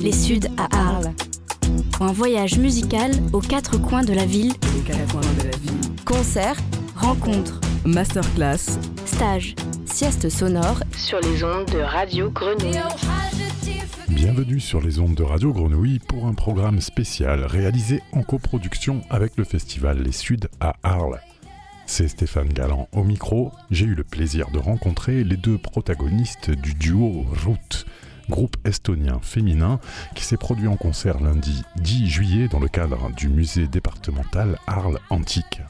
[0.00, 1.12] les Suds à Arles.
[2.00, 4.52] Un voyage musical aux quatre coins de la ville.
[6.06, 6.56] Concerts,
[6.96, 12.80] rencontres, masterclass, stages, siestes sonores sur les ondes de Radio Grenouille.
[14.08, 19.36] Bienvenue sur les ondes de Radio Grenouille pour un programme spécial réalisé en coproduction avec
[19.36, 21.20] le festival Les Suds à Arles.
[21.84, 23.52] C'est Stéphane Galland au micro.
[23.70, 27.84] J'ai eu le plaisir de rencontrer les deux protagonistes du duo Route,
[28.30, 29.80] groupe estonien féminin
[30.14, 34.98] qui s'est produit en concert lundi 10 juillet dans le cadre du musée départemental Arles
[35.10, 35.60] Antique.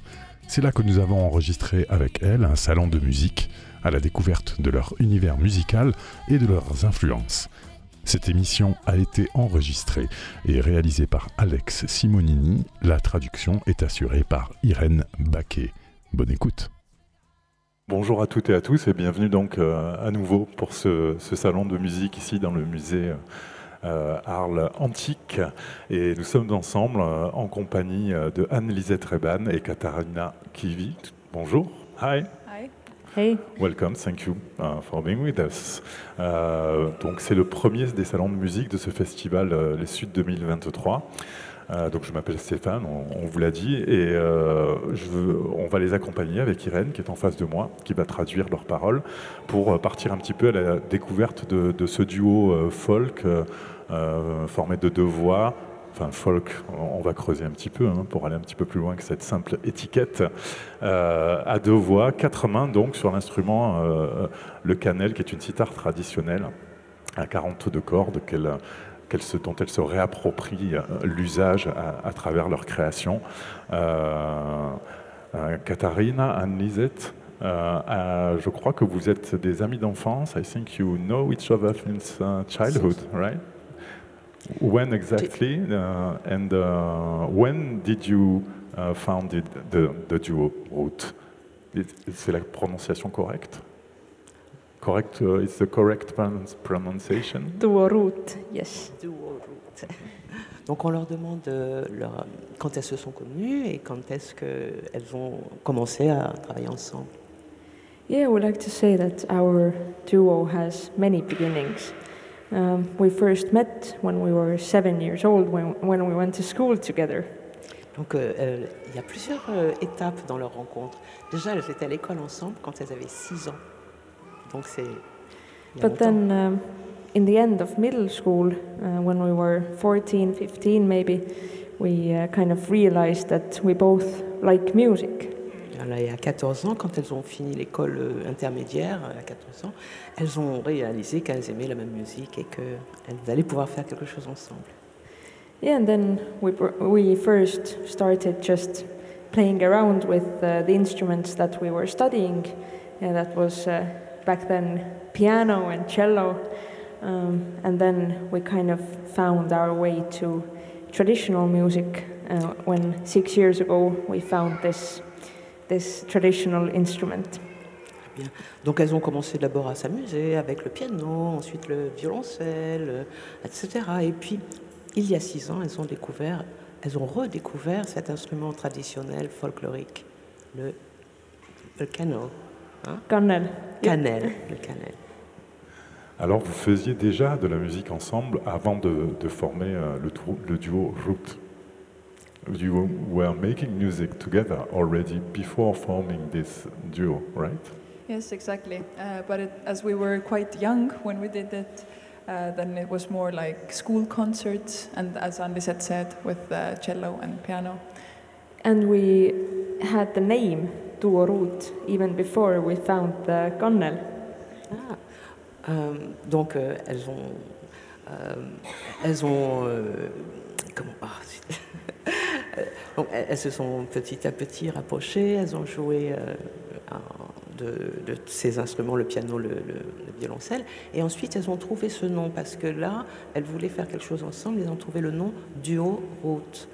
[0.46, 3.50] C'est là que nous avons enregistré avec elles un salon de musique
[3.82, 5.94] à la découverte de leur univers musical
[6.28, 7.48] et de leurs influences.
[8.04, 10.08] Cette émission a été enregistrée
[10.46, 12.64] et réalisée par Alex Simonini.
[12.82, 15.72] La traduction est assurée par Irène Baquet.
[16.12, 16.70] Bonne écoute.
[17.90, 21.64] Bonjour à toutes et à tous et bienvenue donc euh, à nouveau pour ce, salon
[21.64, 23.10] de musique ici dans le musée
[23.82, 25.40] euh, Arles Antique.
[25.90, 30.94] Et nous sommes ensemble euh, en compagnie de Anne-Lisette Reban et Katharina Kivi.
[31.32, 31.68] Bonjour.
[32.00, 32.22] Hi.
[32.46, 32.70] Hi.
[33.16, 33.36] Hey.
[33.58, 35.82] Welcome, thank you uh, for being with us.
[36.16, 41.10] donc c'est le premier des salons de musique de ce festival Les Suds 2023.
[41.72, 44.74] Euh, donc je m'appelle Stéphane, on, vous l'a dit, et euh,
[45.56, 48.48] on va les accompagner avec Irène qui est en face de moi, qui va traduire
[48.48, 49.02] leurs paroles
[49.46, 53.24] pour euh, partir un petit peu à la découverte de, ce duo folk
[54.46, 55.54] formé de deux voix.
[55.92, 58.78] Enfin, folk, on va creuser un petit peu hein, pour aller un petit peu plus
[58.78, 60.22] loin que cette simple étiquette.
[60.80, 63.82] à deux voix, quatre mains donc sur l'instrument,
[64.62, 66.46] le cannel, qui est une sitar traditionnelle
[67.16, 68.48] à 42 cordes qu'elle
[69.18, 71.68] se, dont elles se réapproprient euh, l'usage
[72.04, 73.20] à, travers leur création.
[73.72, 74.70] Euh,
[75.34, 80.34] euh, Katharina, Anne-Lisette, je crois que vous êtes des amis d'enfance.
[80.36, 83.38] I think you know each other since childhood, right?
[84.60, 85.60] When exactly?
[86.26, 86.50] and
[87.30, 88.42] when did you
[88.94, 91.14] found the, the duo route?
[92.12, 93.60] C'est la prononciation correcte?
[94.80, 96.14] Correct, uh, it's the correct
[96.64, 97.52] pronunciation.
[97.58, 98.92] Duorut, yes.
[99.00, 99.42] Duorut.
[100.66, 102.26] Donc on leur demande euh, leur,
[102.58, 107.08] quand elles se sont connues et quand est-ce qu'elles ont commencé à travailler ensemble.
[108.08, 109.72] Yeah, I would like to say that our
[110.06, 111.92] duo has many beginnings.
[112.52, 116.42] Um, we first met when we were seven years old, when, when we went to
[116.42, 117.24] school together.
[117.96, 120.98] Donc euh, il y a plusieurs euh, étapes dans leur rencontre.
[121.30, 123.54] Déjà, elles étaient à l'école ensemble quand elles avaient six ans.
[124.52, 124.84] Donc c'est.
[125.80, 126.60] But then, um,
[127.14, 131.20] in the end of middle school, uh, when we were 14, 15 maybe,
[131.78, 135.36] we uh, kind of realized that we both like music.
[135.80, 139.72] Alors, a 14 ans, quand elles ont fini l'école euh, intermédiaire, à 14 ans,
[140.18, 144.28] elles ont réalisé qu'elles aimaient la même musique et qu'elles allaient pouvoir faire quelque chose
[144.28, 144.60] ensemble.
[145.62, 148.84] Yeah, and then we, we first started just
[149.32, 152.46] playing around with uh, the instruments that we were studying.
[153.00, 153.84] Yeah, that was uh,
[154.30, 156.36] back then piano and cello.
[157.02, 158.80] And then we kind of
[159.16, 160.42] found our way to
[160.92, 162.04] traditional music
[162.64, 165.02] when six years ago we found this,
[165.68, 167.40] this traditional instrument.
[168.16, 168.30] Bien.
[168.64, 171.08] Donc elles ont commencé d'abord à s'amuser avec le piano,
[171.38, 173.06] ensuite le violoncelle,
[173.44, 173.68] etc.
[174.02, 174.38] Et puis
[174.94, 180.04] il y a six ans, elles ont redécouvert cet instrument traditionnel folklorique,
[180.56, 180.72] le,
[181.78, 181.86] le.
[182.86, 183.50] Hein Cannelle.
[183.82, 184.94] Cannelle, le cannelle.
[186.18, 190.10] Alors, vous faisiez déjà de la musique ensemble avant de, de former euh, le,
[190.46, 191.38] le, duo Root?
[192.52, 197.70] You were making music together already before forming this duo, right?
[198.08, 198.82] Yes, exactly.
[198.98, 201.84] Uh, but it, as we were quite young when we did it,
[202.28, 207.18] uh, then it was more like school concerts, and as Andisette said, with uh, cello
[207.22, 207.78] and piano.
[208.64, 209.32] And we
[209.80, 213.98] had the name duo route even before we found the Connell.
[214.70, 214.96] Ah.
[215.68, 215.94] Euh,
[216.26, 218.34] donc euh, elles ont, euh,
[219.04, 219.68] elles ont,
[220.74, 221.06] comment, oh,
[222.96, 225.32] donc, elles se sont petit à petit rapprochées.
[225.34, 226.34] Elles ont joué euh,
[227.58, 230.64] de, de, ces instruments, le piano, le, le, le, violoncelle,
[230.94, 233.04] et ensuite elles ont trouvé ce nom parce que là,
[233.34, 234.60] elles voulaient faire quelque chose ensemble.
[234.62, 235.32] Elles ont trouvé le nom
[235.62, 236.68] duo route.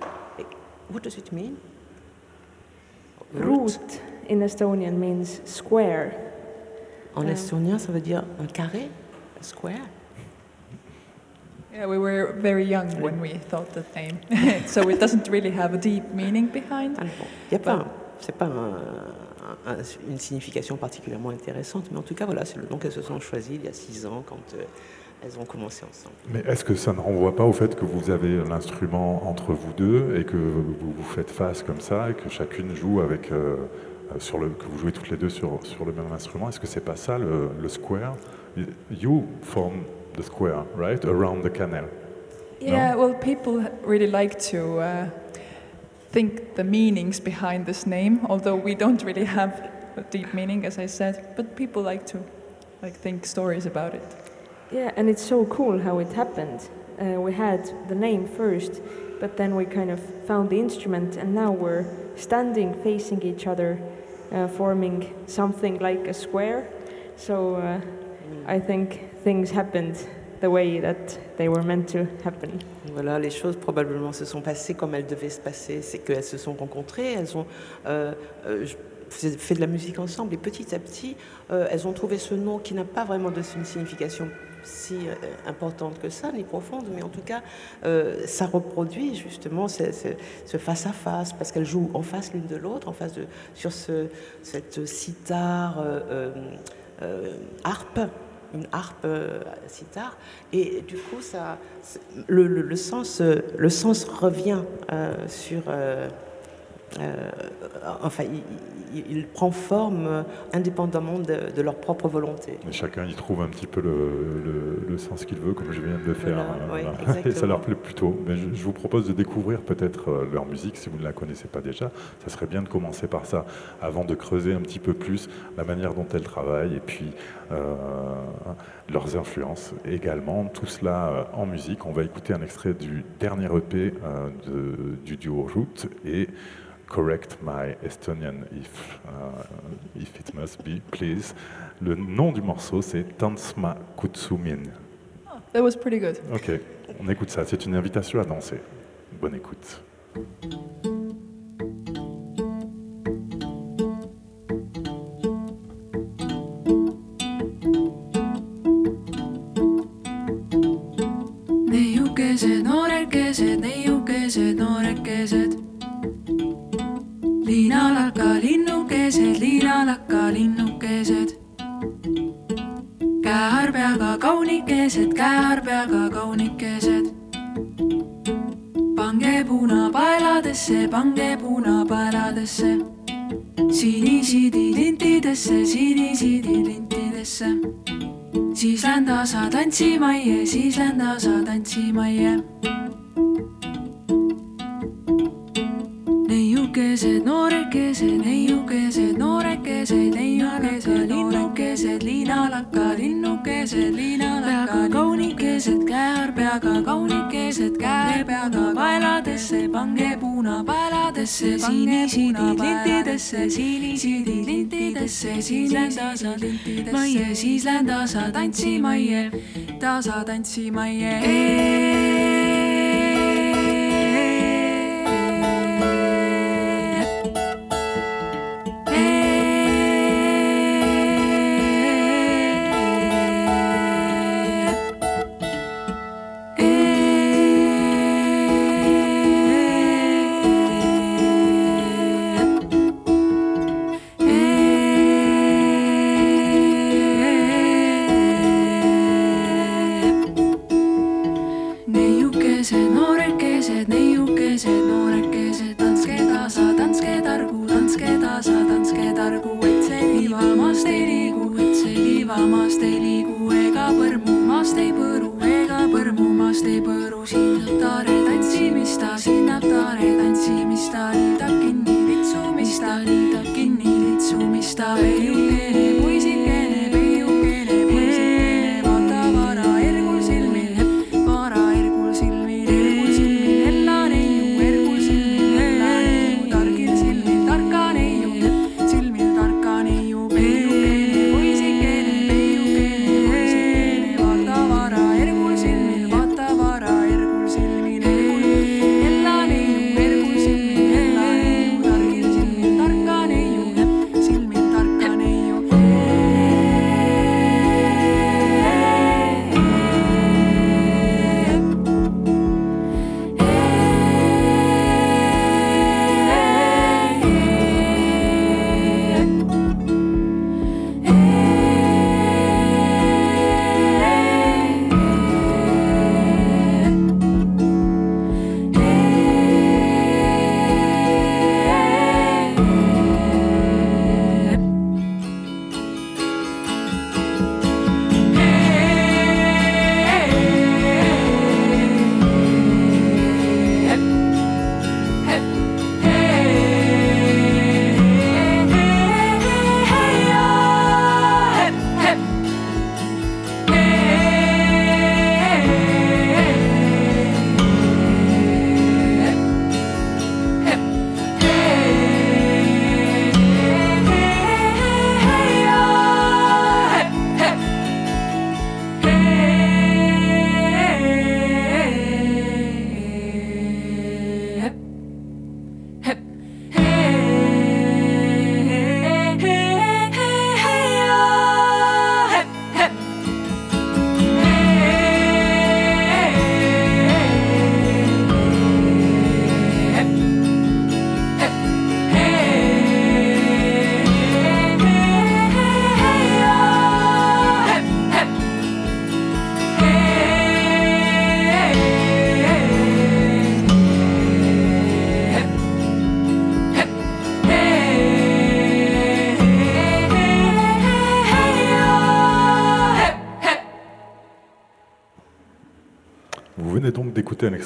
[0.92, 1.54] What does it mean?
[3.34, 6.12] Route in Estonian means square.
[7.14, 8.88] En um, estonien, ça veut dire un carré,
[9.40, 9.80] a square.
[11.72, 14.18] Yeah, we were very young when we thought the name,
[14.66, 16.96] so it doesn't really have a deep meaning behind.
[16.98, 17.08] Il
[17.52, 17.86] n'y a pas,
[18.18, 19.76] c'est pas un, un,
[20.08, 23.20] une signification particulièrement intéressante, mais en tout cas, voilà, c'est le nom qu'elles se sont
[23.20, 24.62] choisi il y a six ans quand euh,
[25.24, 26.14] elles ont commencé ensemble.
[26.30, 29.72] Mais est-ce que ça ne renvoie pas au fait que vous avez l'instrument entre vous
[29.72, 33.56] deux et que vous vous faites face comme ça et que chacune joue avec euh,
[34.18, 36.66] sur le que vous jouez toutes les deux sur sur le même instrument Est-ce que
[36.66, 38.14] c'est pas ça le, le square
[38.90, 39.84] You form
[40.16, 41.84] the square, right, around the canal.
[42.60, 45.10] Yeah, well, people really like to uh,
[46.10, 50.78] think the meanings behind this name, although we don't really have a deep meaning, as
[50.78, 51.34] I said.
[51.36, 52.18] But people like to
[52.82, 54.16] like think stories about it.
[54.72, 56.68] Yeah, and it's so cool how it happened.
[56.98, 58.80] Uh, we had the name first,
[59.20, 61.84] but then we kind of found the instrument, and now we're
[62.16, 63.78] standing facing each other,
[64.48, 66.68] forming something like a square.
[67.16, 67.80] So uh,
[68.46, 69.96] I think things happened
[70.40, 72.58] the way that they were meant to happen.
[72.92, 75.82] Voilà, les choses probablement se sont passées comme elles devaient se passer.
[75.82, 77.46] C'est qu'elles se sont rencontrées, elles ont
[77.86, 78.12] euh,
[78.46, 78.66] euh,
[79.10, 81.16] fait de la musique ensemble, et petit à petit,
[81.50, 84.28] euh, elles ont trouvé ce nom qui n'a pas vraiment de une signification
[84.66, 85.14] si euh,
[85.46, 87.42] importante que ça, ni profonde, mais en tout cas,
[87.84, 90.08] euh, ça reproduit justement ce, ce,
[90.44, 94.08] ce face-à-face, parce qu'elles jouent en face l'une de l'autre, en face de, sur ce,
[94.42, 95.84] cette sitar
[97.64, 98.00] harpe,
[98.54, 100.16] une harpe euh, sitar,
[100.52, 101.58] et du coup, ça,
[102.26, 104.62] le, le, sens, le sens revient
[105.28, 105.62] sur...
[107.00, 107.30] euh,
[108.02, 108.24] enfin,
[108.94, 112.58] il, il, prend forme indépendamment de, de, leur propre volonté.
[112.66, 115.80] Et chacun y trouve un petit peu le, le, le sens qu'il veut, comme je
[115.80, 116.44] viens de le faire.
[116.68, 118.16] Voilà, oui, Et ça leur plaît plutôt.
[118.26, 121.12] Mais je, je vous propose de découvrir peut-être euh, leur musique si vous ne la
[121.12, 121.90] connaissez pas déjà.
[122.24, 123.44] Ça serait bien de commencer par ça,
[123.82, 127.12] avant de creuser un petit peu plus la manière dont elles travaillent et puis
[127.52, 127.74] euh,
[128.92, 130.44] leurs influences également.
[130.46, 131.84] Tout cela en musique.
[131.86, 136.28] On va écouter un extrait du dernier EP euh, de, du duo Root et
[136.88, 139.42] correct my Estonian if, uh,
[139.94, 141.34] if it must be, please.
[141.80, 144.62] Le nom du morceau, c'est Tansma Kutsumin.
[145.26, 146.18] Oh, that was pretty good.
[146.32, 146.50] Ok,
[147.00, 147.44] on écoute ça.
[147.44, 148.60] C'est une invitation à danser.
[149.20, 149.80] Bonne écoute.
[167.46, 171.28] Liinalaka linnukesed, liinalaka linnukesed.
[173.22, 177.06] käärpeaga kaunikesed, käärpeaga kaunikesed.
[178.96, 182.78] pange punapaeladesse, pange punapaeladesse.
[183.70, 187.46] sinisidi lintidesse, sinisidi lintidesse.
[188.54, 192.42] siis lända sa tantsimajja, siis lända sa tantsimajja
[196.76, 210.16] linnukesed, noorekesed, neiukesed, noorekesed, neiukesed, linnukesed, liinalakad, linnukesed, liinalakad, kaunikesed, käeharpeaga, kaunikesed, käepeaga, kaeladesse pange
[210.20, 219.30] puuna, paeladesse, sinisiidid lintidesse, sinisiidid lintidesse, siis lenda sa lintidesse, maie, siis lenda sa tantsimajje,
[219.80, 222.65] tasa tantsimajje.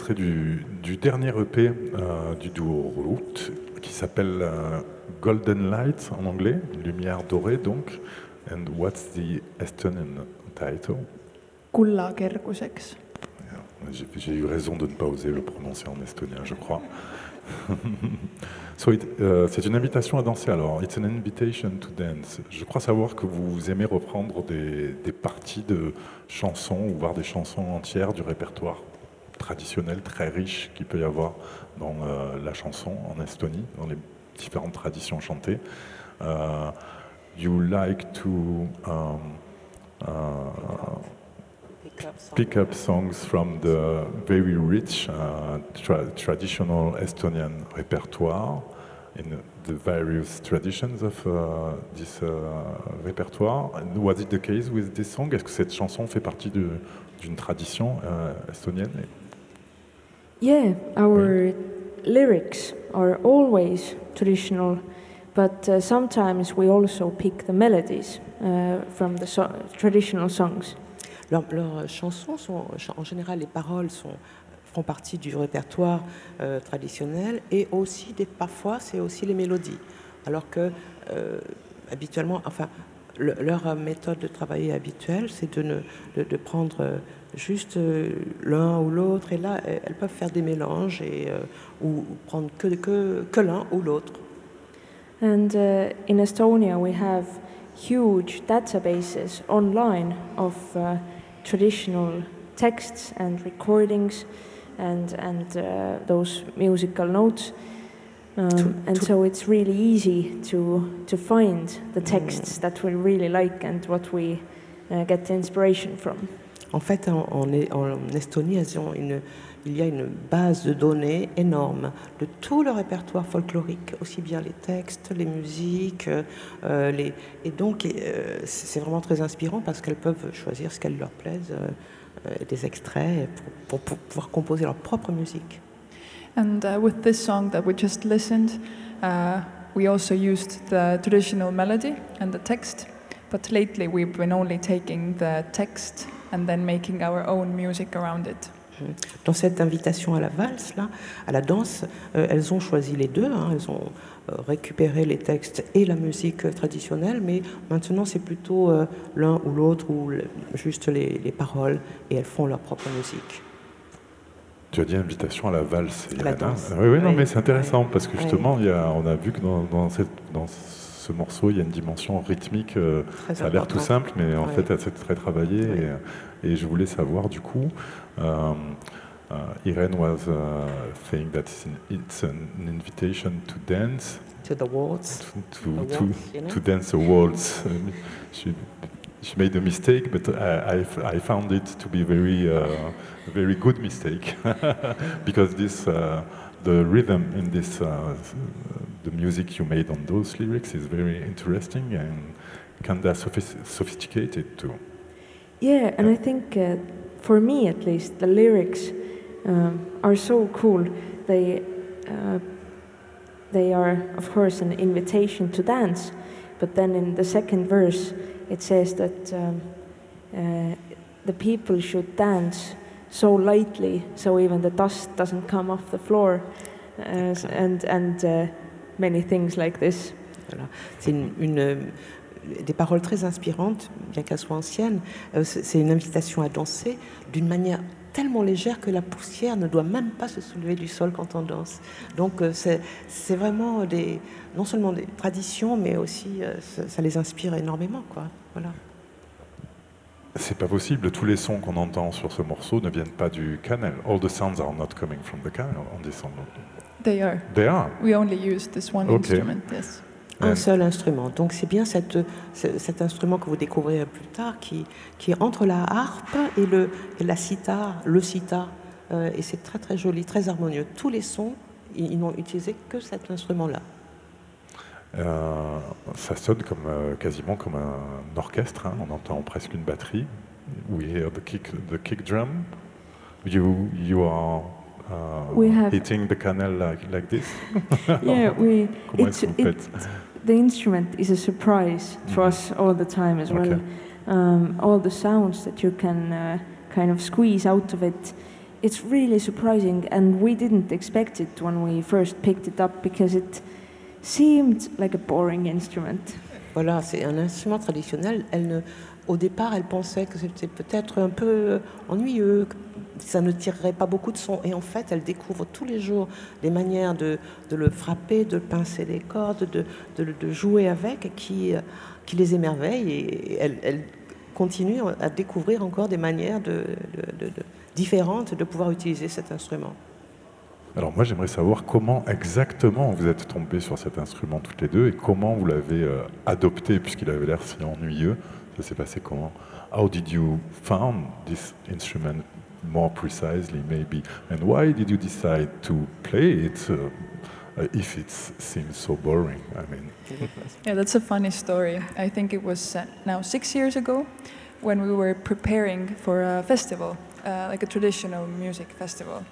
[0.00, 3.52] Extrait du, du dernier EP euh, du duo Root
[3.83, 4.80] qui s'appelle euh,
[5.21, 8.00] Golden Light en anglais, lumière dorée donc.
[8.50, 11.04] And what's the Estonian title?
[11.71, 12.97] kulla kerguseks.
[14.16, 16.80] J'ai eu raison de ne pas oser le prononcer en estonien, je crois.
[18.78, 20.83] So euh, c'est une invitation à danser alors.
[20.83, 22.40] It's an invitation to dance.
[22.49, 25.92] Je crois savoir que vous aimez reprendre des, des parties de
[26.28, 28.80] chansons ou voir des chansons entières du répertoire
[29.40, 31.32] traditionnel très riche qu'il peut y avoir
[31.78, 33.97] dans euh, la chanson en Estonie, dans les
[34.38, 35.59] différentes traditions chantées.
[36.23, 36.70] Euh,
[37.37, 39.38] you like to um,
[40.02, 41.00] uh,
[42.37, 48.62] pick up songs from the very rich uh, tra- traditional Estonian repertoire
[49.16, 52.28] in the various traditions of uh, this uh,
[53.02, 53.70] repertoire.
[53.75, 55.32] And was it the case with this song?
[55.32, 58.90] Est-ce que cette chanson fait partie d'une tradition euh, estonienne?
[60.40, 61.52] Yeah, our
[62.04, 64.78] lyrics are always traditional,
[65.35, 70.76] but uh, sometimes we also pick the melodies uh, from the so- traditional songs.
[71.30, 72.64] Leurs, leurs chansons sont,
[72.97, 74.16] en général, les paroles sont,
[74.73, 76.02] font partie du répertoire
[76.40, 79.78] euh, traditionnel et aussi, des, parfois, c'est aussi les mélodies.
[80.26, 80.70] Alors que,
[81.12, 81.38] euh,
[81.92, 82.68] habituellement, enfin,
[83.18, 85.82] le- leur méthode de travailler habituelle, c'est de,
[86.16, 86.97] de, de prendre euh,
[87.37, 88.10] juste euh,
[88.42, 91.38] l'un ou l'autre, et là, elles peuvent faire des mélanges et, euh,
[91.82, 94.12] ou prendre que, que, que l'un ou l'autre.
[95.22, 97.26] And uh, in Estonia, we have
[97.76, 100.96] huge databases online of uh,
[101.44, 102.22] traditional
[102.56, 104.25] texts and recordings
[104.78, 107.52] and, and uh, those musical notes.
[108.37, 112.94] Um, To- and to- so it's really easy to, to find the texts that we
[112.94, 114.40] really like and what we
[114.90, 116.28] uh, get the inspiration from.
[116.72, 117.52] En fait, en,
[118.14, 118.62] Estonie,
[119.66, 124.40] il y a une base de données énorme de tout le répertoire folklorique, aussi bien
[124.40, 126.08] les textes, les musiques,
[126.64, 127.10] euh,
[127.44, 131.52] et donc euh, c'est vraiment très inspirant parce qu'elles peuvent choisir ce qu'elles leur plaisent,
[131.52, 133.28] euh, des extraits
[133.66, 135.60] pour pouvoir composer leur propre musique.
[136.36, 138.60] And uh, with this song that we just listened,
[139.02, 139.40] uh,
[139.74, 142.86] we also used the traditional melody and the text.
[143.30, 148.26] But lately, we've been only taking the text and then making our own music around
[148.26, 148.50] it.
[149.26, 150.88] Dans cette invitation à la valse, là,
[151.26, 151.84] à la danse,
[152.16, 153.26] euh, elles ont choisi les deux.
[153.26, 153.50] hein.
[153.52, 153.92] elles ont
[154.30, 159.50] euh, récupéré les textes et la musique traditionnelle, mais maintenant c'est plutôt euh, l'un ou
[159.50, 163.42] l'autre ou le- juste les, les paroles et elles font leur propre musique.
[164.70, 166.08] Tu as dit invitation à la valse.
[166.18, 166.70] À la danse.
[166.78, 167.16] Oui, oui, non, Oui.
[167.18, 167.88] mais c'est intéressant Oui.
[167.92, 168.22] parce que Oui.
[168.22, 170.46] justement, il y a, on a vu que dans, dans cette- dans
[171.11, 172.76] ce morceau, il y a une dimension rythmique.
[172.76, 174.55] euh, Très ça a l'air tout simple, mais en Oui.
[174.55, 175.67] fait, c'est très travaillé.
[175.67, 175.79] Oui.
[176.45, 177.69] Et, et je voulais savoir, du coup,
[178.19, 178.76] um,
[179.31, 179.35] uh,
[179.69, 180.69] Irene was uh,
[181.11, 185.19] saying that it's an, it's an invitation to dance, To the waltz.
[185.19, 185.25] to,
[185.59, 186.49] to, to, waltz, you know?
[186.49, 187.62] to dance a waltz.
[188.33, 188.55] She,
[189.23, 192.64] she made a mistake, but I, I f- I found it to be very, uh,
[193.29, 194.35] a very good mistake
[195.26, 196.23] because this, uh,
[196.62, 198.17] the rhythm in this, uh,
[199.05, 202.35] the music you made on those lyrics is very interesting and
[202.83, 204.79] kind of sophisticated too.
[205.61, 206.76] Yeah, and I think uh,
[207.21, 208.90] for me at least, the lyrics
[209.45, 210.87] um, are so cool.
[211.26, 211.62] They
[212.09, 212.38] uh,
[213.52, 216.12] they are, of course, an invitation to dance,
[216.61, 218.12] but then in the second verse,
[218.49, 219.61] it says that um,
[220.37, 220.76] uh,
[221.25, 222.75] the people should dance
[223.11, 226.40] so lightly, so even the dust doesn't come off the floor,
[226.99, 228.50] and and
[228.99, 230.14] many things like this.
[230.49, 230.69] Voilà.
[230.99, 231.93] C'est une, une,
[232.64, 235.00] des paroles très inspirantes, bien qu'elles soient anciennes.
[235.35, 236.99] Euh, c'est une invitation à danser
[237.33, 237.81] d'une manière
[238.12, 241.43] tellement légère que la poussière ne doit même pas se soulever du sol quand on
[241.43, 241.81] danse.
[242.17, 244.21] Donc euh, c'est c'est vraiment des,
[244.57, 248.02] non seulement des traditions, mais aussi euh, ça, ça les inspire énormément.
[248.12, 248.25] Quoi.
[248.55, 248.73] Voilà.
[250.37, 251.10] C'est pas possible.
[251.10, 253.94] Tous les sons qu'on entend sur ce morceau ne viennent pas du canal.
[254.08, 256.30] All the sounds are not coming from the canal on this song.
[257.02, 257.38] They are.
[257.54, 257.90] They are.
[258.02, 259.16] We only used this one Okay.
[259.38, 260.02] instrument, yes.
[260.42, 261.28] Un seul instrument.
[261.37, 262.16] Donc c'est bien cette,
[262.54, 264.87] cet instrument que vous découvrirez plus tard qui,
[265.18, 268.68] qui est entre la harpe et, le, et la sitar, le sitar.
[269.12, 270.87] Euh, et c'est très très joli, très harmonieux.
[270.96, 271.52] Tous les sons,
[271.94, 273.80] ils, ils n'ont utilisé que cet instrument-là.
[275.19, 275.79] Euh,
[276.14, 278.87] ça sonne comme, euh, quasiment comme un orchestre.
[278.87, 278.95] hein.
[279.00, 280.26] On entend presque une batterie.
[280.88, 282.64] We hear the kick, the kick drum.
[283.45, 284.62] You, you are
[285.11, 287.47] uh, We have- hitting the canal like, like this.
[288.23, 288.87] Yeah, we.
[289.09, 289.88] Comment It's, it,
[290.47, 292.47] the instrument is a surprise to Mhm.
[292.47, 293.81] us all the time as well.
[294.29, 296.59] Um, all the sounds that you can uh,
[296.95, 298.35] kind of squeeze out of it
[298.83, 303.35] it's really surprising, and we didn't expect it when we first picked it up because
[303.35, 303.61] it
[304.22, 306.20] seemed like a boring instrument.
[306.74, 308.44] Voilà, c'est un instrument traditionnel.
[309.28, 312.74] Au départ, elle pensait que c'était peut-être un peu ennuyeux, que
[313.24, 314.60] ça ne tirerait pas beaucoup de son.
[314.64, 316.26] Et en fait, elle découvre tous les jours
[316.62, 317.38] des manières de,
[317.70, 319.84] le frapper, de pincer les cordes, de,
[320.16, 321.74] de- jouer avec, qui,
[322.26, 323.10] qui les émerveillent.
[323.10, 324.02] Et elle,
[324.54, 326.60] continue à découvrir encore des manières
[327.94, 329.94] différentes de pouvoir utiliser cet instrument.
[330.97, 335.09] Alors moi j'aimerais savoir comment exactement vous êtes tombés sur cet instrument toutes les deux
[335.09, 338.37] et comment vous l'avez euh, adopté puisqu'il avait l'air si ennuyeux.
[338.76, 339.53] Ça s'est passé comment?
[339.92, 342.42] How did you found this instrument
[342.83, 344.22] more precisely maybe?
[344.50, 349.61] And why did you decide to play it uh, if it seems so boring?
[349.76, 350.11] I mean,
[350.87, 352.00] Yeah, that's a funny story.
[352.16, 354.26] I think it was uh, now six years ago
[354.81, 359.44] when we were preparing for a festival, uh, like a traditional music festival.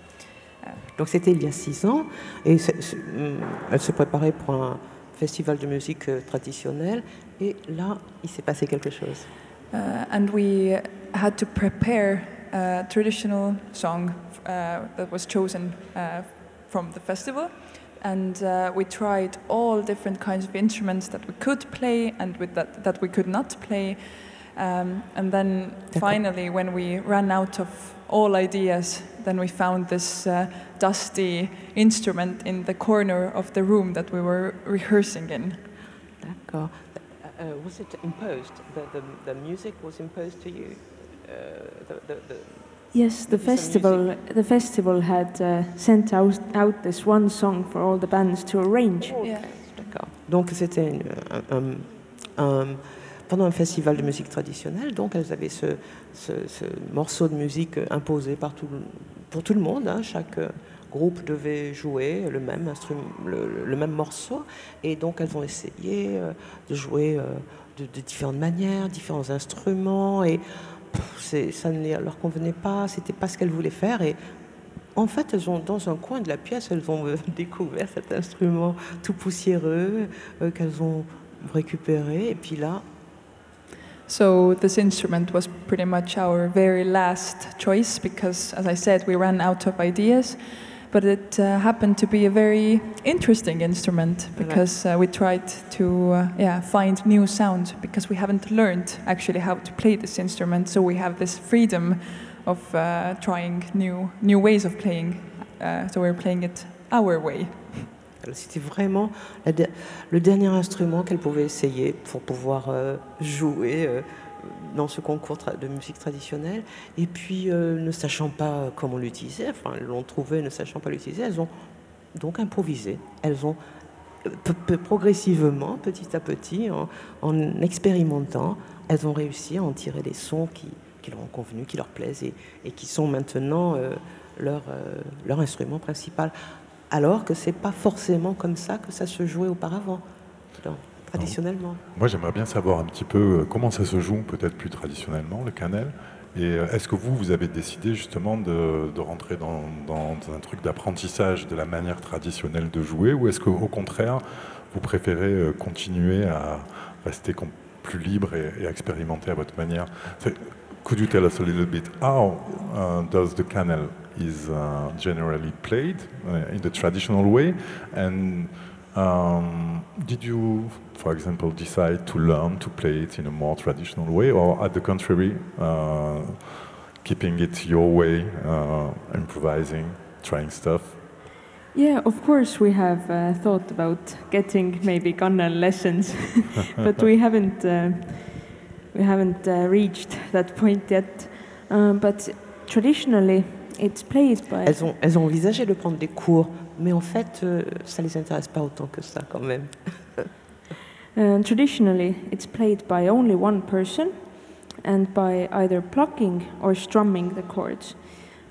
[0.98, 2.04] Donc c'était il y a six ans,
[2.44, 3.38] et c'est- c'est- hum,
[3.70, 4.78] elle se préparait pour un
[5.14, 7.02] festival de musique euh, traditionnelle,
[7.40, 9.24] et là, il s'est passé quelque chose.
[9.72, 9.76] Uh,
[10.12, 10.76] and we
[11.12, 14.10] had to prepare a traditional song
[14.46, 16.22] uh, that was chosen uh,
[16.68, 17.48] from the festival.
[18.02, 22.54] And uh, we tried all different kinds of instruments that we could play and with
[22.54, 23.96] that, that we could not play.
[24.58, 26.00] Um, and then D'accord.
[26.00, 27.68] finally, when we ran out of
[28.08, 30.46] all ideas, then we found this uh,
[30.80, 35.56] dusty instrument in the corner of the room that we were rehearsing in.
[36.20, 36.70] D'accord.
[37.40, 38.52] Uh, uh, was it imposed?
[38.74, 40.74] The, the, the music was imposed to you?
[41.28, 41.32] Uh,
[41.88, 42.36] the, the, the,
[42.94, 47.64] Yes, the Maybe some festival the festival had uh, sent out, out this one song
[47.64, 49.12] for all the bands to arrange.
[49.22, 49.42] Yeah.
[49.76, 50.08] D'accord.
[50.28, 50.98] Donc c'était
[51.30, 51.80] un, un-
[52.38, 52.76] un-
[53.28, 55.66] pendant un festival de musique traditionnelle, donc elles avaient ce,
[56.14, 58.80] ce- ce morceau de musique imposé tout, le-
[59.30, 59.86] pour tout le monde.
[59.88, 60.02] hein.
[60.02, 60.48] Chaque euh,
[60.90, 62.64] groupe devait jouer le même,
[63.92, 64.42] morceau,
[64.82, 66.32] et donc elles ont essayé euh,
[66.70, 67.24] de jouer euh,
[67.76, 70.40] de, différentes manières, différents instruments, et
[71.20, 74.16] ça ne leur convenait pas, c'était pas ce qu'elles voulaient faire, et
[74.96, 79.12] en fait, dans un coin de la pièce, elles ont euh, découvert cet instrument tout
[79.12, 80.08] poussiéreux
[80.42, 81.04] euh, qu'elles ont
[81.54, 82.30] récupéré.
[82.30, 82.82] Et puis là,
[84.08, 89.16] So this instrument was pretty much our very last choice because, as I said, we
[89.16, 90.38] ran out of ideas.
[90.90, 96.12] But it uh, happened to be a very interesting instrument because uh, we tried to
[96.12, 100.70] uh, yeah find new sound because we haven't learned actually how to play this instrument.
[100.70, 102.00] So we have this freedom
[102.46, 105.20] of uh, trying new new ways of playing.
[105.60, 107.46] Uh, so we're playing it our way.
[108.32, 109.10] C'était vraiment
[110.10, 114.00] le dernier instrument qu'elles pouvaient essayer pour pouvoir euh, jouer euh,
[114.76, 116.62] dans ce concours de musique traditionnelle.
[116.96, 120.90] Et puis, euh, ne sachant pas comment l'utiliser, enfin, elles l'ont trouvé, ne sachant pas
[120.90, 121.48] l'utiliser, elles ont
[122.20, 122.98] donc improvisé.
[123.22, 123.56] Elles ont
[124.84, 126.88] progressivement, petit à petit, en,
[127.22, 130.68] en expérimentant, elles ont réussi à en tirer des sons qui,
[131.10, 133.76] leur ont convenu, qui leur plaisent et, qui sont maintenant
[134.38, 136.32] leur instrument principal.
[136.90, 140.00] Alors que c'est pas forcément comme ça que ça se jouait auparavant,
[141.06, 141.74] traditionnellement.
[141.96, 145.42] moi j'aimerais bien savoir un petit peu euh, comment ça se joue peut-être plus traditionnellement
[145.42, 145.90] le cannelle.
[146.36, 149.62] Et euh, est-ce que vous, vous avez décidé justement de, rentrer dans,
[150.34, 154.18] un truc d'apprentissage de la manière traditionnelle de jouer ou est-ce qu'au contraire,
[154.74, 156.58] vous préférez euh, continuer à
[157.04, 157.34] rester
[157.82, 159.86] plus libre et, expérimenter à votre manière?
[160.84, 162.38] Could you tell us a little bit how
[163.10, 163.88] does the cannel
[164.20, 167.54] is uh, generally played uh, in the traditional way
[167.92, 168.48] and
[168.98, 174.12] um, did you, for example, decide to learn to play it in a more traditional
[174.12, 176.22] way, or at the contrary, uh,
[177.04, 180.96] keeping it your way, uh, improvising, trying stuff?
[181.74, 186.12] Yeah, of course we have uh, thought about getting maybe gunner lessons,
[186.76, 187.90] but we haven't uh,
[188.94, 191.28] we haven't uh, reached that point yet.
[191.70, 192.28] Um, but
[192.66, 193.44] traditionally,
[193.78, 198.16] Elles ont, elles ont envisagé de prendre des cours, mais en fait, euh, ça les
[198.16, 199.66] intéresse pas autant que ça quand même.
[201.16, 204.08] uh, traditionally it's played by only one person,
[204.84, 207.96] and by either plucking or strumming the chords,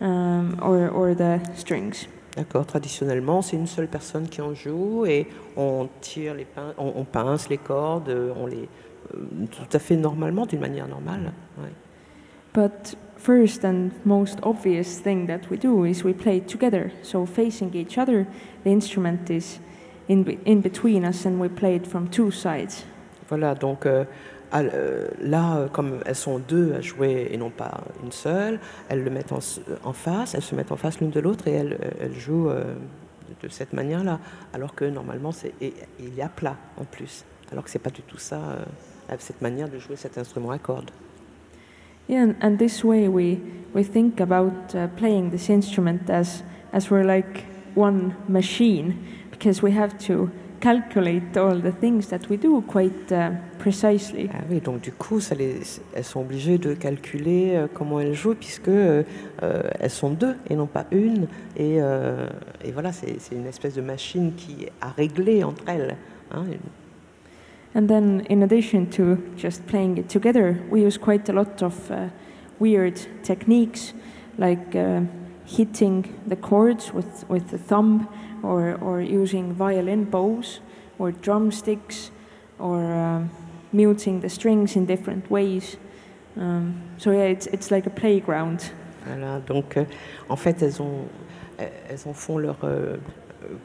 [0.01, 2.07] um, or or the strings.
[2.35, 6.93] D'accord, traditionnellement, c'est une seule personne qui en joue et on tire les pin- on,
[6.95, 8.69] on pince les cordes, on les
[9.15, 9.17] euh,
[9.49, 11.31] tout à fait normalement, d'une manière normale.
[11.57, 11.71] ouais.
[12.53, 16.91] But first and most obvious thing that we do is we play together.
[17.03, 18.25] So facing each other,
[18.63, 19.59] the instrument is
[20.07, 22.85] in, be- in between us and we play it from two sides.
[23.29, 24.05] Voilà, donc euh,
[24.53, 29.03] euh, là, euh, comme elles sont deux à jouer et non pas une seule, elles
[29.03, 29.39] le mettent en,
[29.83, 32.73] en face, elles se mettent en face l'une de l'autre et elles, elles jouent euh,
[33.41, 34.19] de cette manière-là.
[34.53, 37.25] Alors que normalement, et il y a plat en plus.
[37.51, 40.57] Alors que c'est pas du tout ça, euh, cette manière de jouer cet instrument à
[40.57, 40.91] cordes.
[42.07, 43.41] Yeah, and, this way we,
[43.83, 46.43] think about uh, playing this instrument as,
[46.89, 48.95] we're like one machine
[49.29, 54.29] because we have to calculate all the things that we do quite uh, precisely.
[54.33, 54.41] Ah
[55.35, 57.67] les- elles sont obligées de calculer.
[67.77, 71.91] And then, in addition to just playing it together, we use quite a lot of
[71.91, 72.09] uh,
[72.57, 73.93] weird techniques
[74.39, 75.01] like uh,
[75.45, 78.07] hitting the chords with, with the thumb
[78.41, 80.59] or, or using violin bows
[80.97, 82.09] or drumsticks
[82.57, 83.29] or um,
[83.71, 85.77] muting the strings in different ways.
[86.35, 88.71] Um, so, yeah, it's, it's like a playground.
[89.05, 89.85] Voilà, donc euh,
[90.29, 91.07] en fait, elles, ont,
[91.59, 92.97] elles en font leur euh,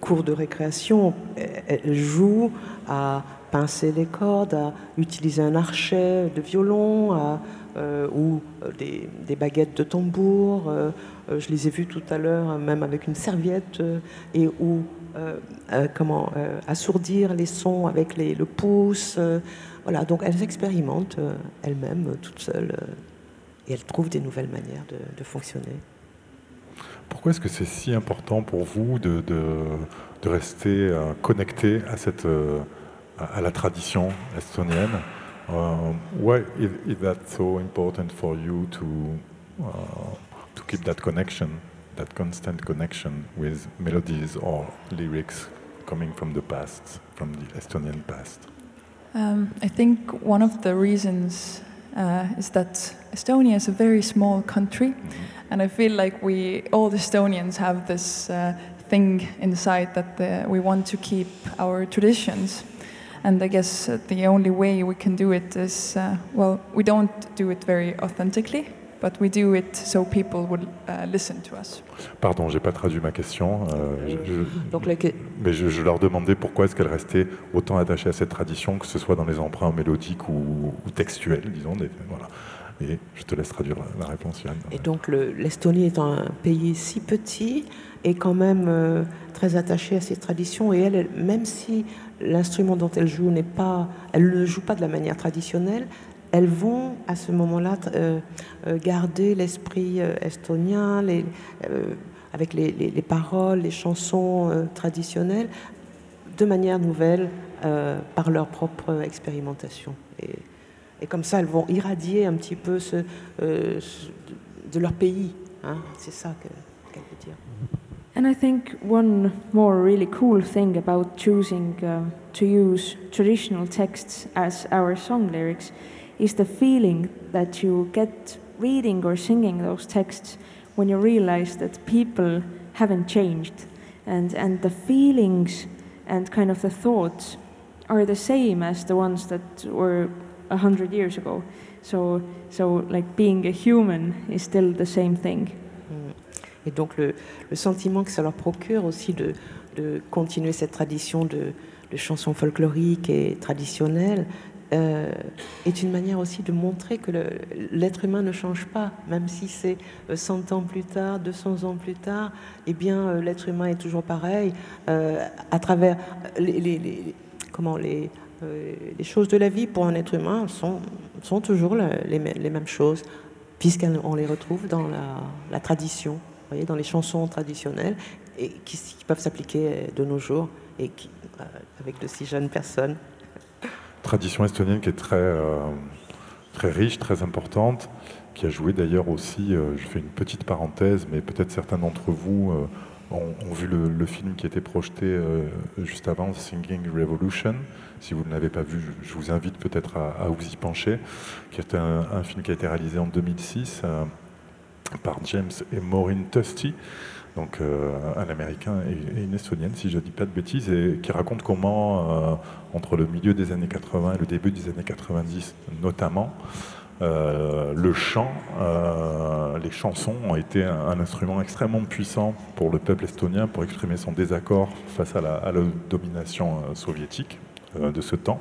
[0.01, 1.15] cours de récréation.
[1.37, 2.53] Elles jouent
[2.89, 7.41] à pincer les cordes, à utiliser un archet de violon à,
[7.77, 10.69] euh, ou euh, des, des baguettes de tambour.
[10.69, 10.91] euh,
[11.39, 13.83] je les ai vues tout à l'heure, même avec une serviette,
[14.35, 14.83] et ou
[15.95, 16.31] comment
[16.67, 19.19] assourdir les sons avec le pouce.
[19.85, 21.19] voilà, donc elles expérimentent
[21.63, 22.75] elles-mêmes, toutes seules.
[23.69, 24.85] et elles trouvent des nouvelles manières
[25.17, 25.77] de fonctionner.
[27.13, 29.67] Pourquoi est-ce que c'est si important pour vous de, de,
[30.23, 32.61] de rester euh, connecté à, cette, euh,
[33.19, 34.99] à la tradition estonienne?
[35.47, 38.87] Um, Why is, is that so important for you to,
[39.61, 39.67] uh,
[40.55, 41.61] to keep that connection,
[41.97, 45.51] that constant connection with melodies or lyrics
[45.85, 48.41] coming from the past, from the Estonian past?
[49.15, 51.61] Um, I think one of the reasons
[51.95, 54.95] uh, is that Estonia is a very small country,
[55.53, 58.55] and I feel like we, all the Estonians, have this uh,
[58.89, 62.65] thing inside that uh, we want to keep our traditions.
[63.25, 66.83] And I guess uh, the only way we can do it is, uh, well, we
[66.83, 68.65] don't do it very authentically,
[69.01, 71.83] but we do it so people will uh, listen to us.
[72.21, 73.67] Pardon, j'ai pas traduit ma question.
[73.75, 74.95] euh, je- je- Donc la
[75.45, 78.87] Mais je, je leur demandais pourquoi est-ce qu'elles restaient autant attachées à cette tradition, que
[78.87, 81.77] ce soit dans les emprunts mélodiques ou, ou textuels, disons.
[81.77, 82.29] des- voilà.
[82.91, 84.57] Et je te laisse traduire la, réponse, Yann.
[84.73, 87.65] Et donc le- l'Estonie étant un pays si petit
[88.05, 91.85] est quand même euh, très attachée à ses traditions et elle, même si
[92.21, 95.87] l'instrument dont elle joue n'est pas, elle ne joue pas de la manière traditionnelle,
[96.33, 98.19] elles vont à ce moment-là euh,
[98.67, 101.05] euh, garder l'esprit estonien,
[102.33, 105.49] avec les, les- les paroles, les chansons traditionnelles,
[106.39, 107.29] de manière nouvelle
[108.17, 109.95] par leur propre expérimentation.
[110.21, 110.31] Et,
[111.03, 112.97] et comme ça, elles vont irradier un petit peu ce,
[113.43, 113.81] euh,
[114.73, 115.33] de leur pays.
[115.65, 115.79] hein.
[115.99, 116.49] C'est ça que-
[116.93, 117.35] qu'elle veut dire.
[118.15, 124.29] And I think one more really cool thing about choosing um, to use traditional texts
[124.35, 125.73] as our song lyrics
[126.19, 130.37] is the feeling that you get reading or singing those texts
[130.77, 132.43] when you realize that people
[132.75, 133.67] haven't changed
[134.07, 135.67] and, and the feelings
[136.07, 137.39] and kind of the thoughts
[137.89, 140.09] are the same as the ones that were
[140.53, 141.43] a hundred years ago.
[141.83, 145.49] So, so like being a human is still the same thing.
[146.65, 147.15] Et donc le,
[147.55, 149.35] sentiment que ça leur procure aussi de,
[150.11, 151.53] continuer cette tradition de,
[151.97, 154.27] chansons folkloriques et traditionnelles
[154.73, 155.13] euh,
[155.67, 157.11] est une manière aussi de montrer que
[157.71, 159.77] l'être humain ne change pas, même si c'est
[160.09, 162.33] euh, 100 ans plus tard, 200 ans plus tard,
[162.67, 164.55] eh bien euh, l'être humain est toujours pareil
[164.89, 165.99] euh, à travers
[166.39, 167.15] les,
[167.53, 168.32] comment les euh,
[168.99, 170.81] les choses de la vie pour un être humain sont,
[171.23, 173.03] sont toujours les, mê- les mêmes choses,
[173.59, 174.89] puisqu'on les retrouve dans
[175.51, 177.97] la, tradition, voyez, dans les chansons traditionnelles,
[178.39, 181.45] et qui, peuvent s'appliquer euh, de nos jours, et qui, euh,
[181.81, 182.97] avec de si jeunes personnes.
[184.03, 185.59] Tradition estonienne qui est très, euh,
[186.53, 187.91] très riche, très importante,
[188.35, 192.11] qui a joué d'ailleurs aussi, euh, je fais une petite parenthèse, mais peut-être certains d'entre
[192.11, 192.67] vous euh,
[193.13, 195.49] ont, ont vu le, film qui était projeté euh,
[195.79, 197.55] juste avant, Singing Revolution.
[198.01, 200.99] Si vous ne l'avez pas vu, je, vous invite peut-être à, vous y pencher,
[201.51, 204.05] qui est un, film qui a été réalisé en 2006 euh,
[205.03, 206.75] par James et Maureen Tusty,
[207.37, 210.99] donc euh, un Américain et, une Estonienne, si je ne dis pas de bêtises, et
[211.01, 212.41] qui raconte comment,
[212.75, 216.35] entre le milieu des années 80 et le début des années 90 notamment,
[217.01, 223.05] euh, le chant, euh, les chansons ont été un, instrument extrêmement puissant pour le peuple
[223.05, 225.53] estonien pour exprimer son désaccord face à la,
[225.89, 227.39] domination euh, soviétique
[227.81, 228.41] de ce temps.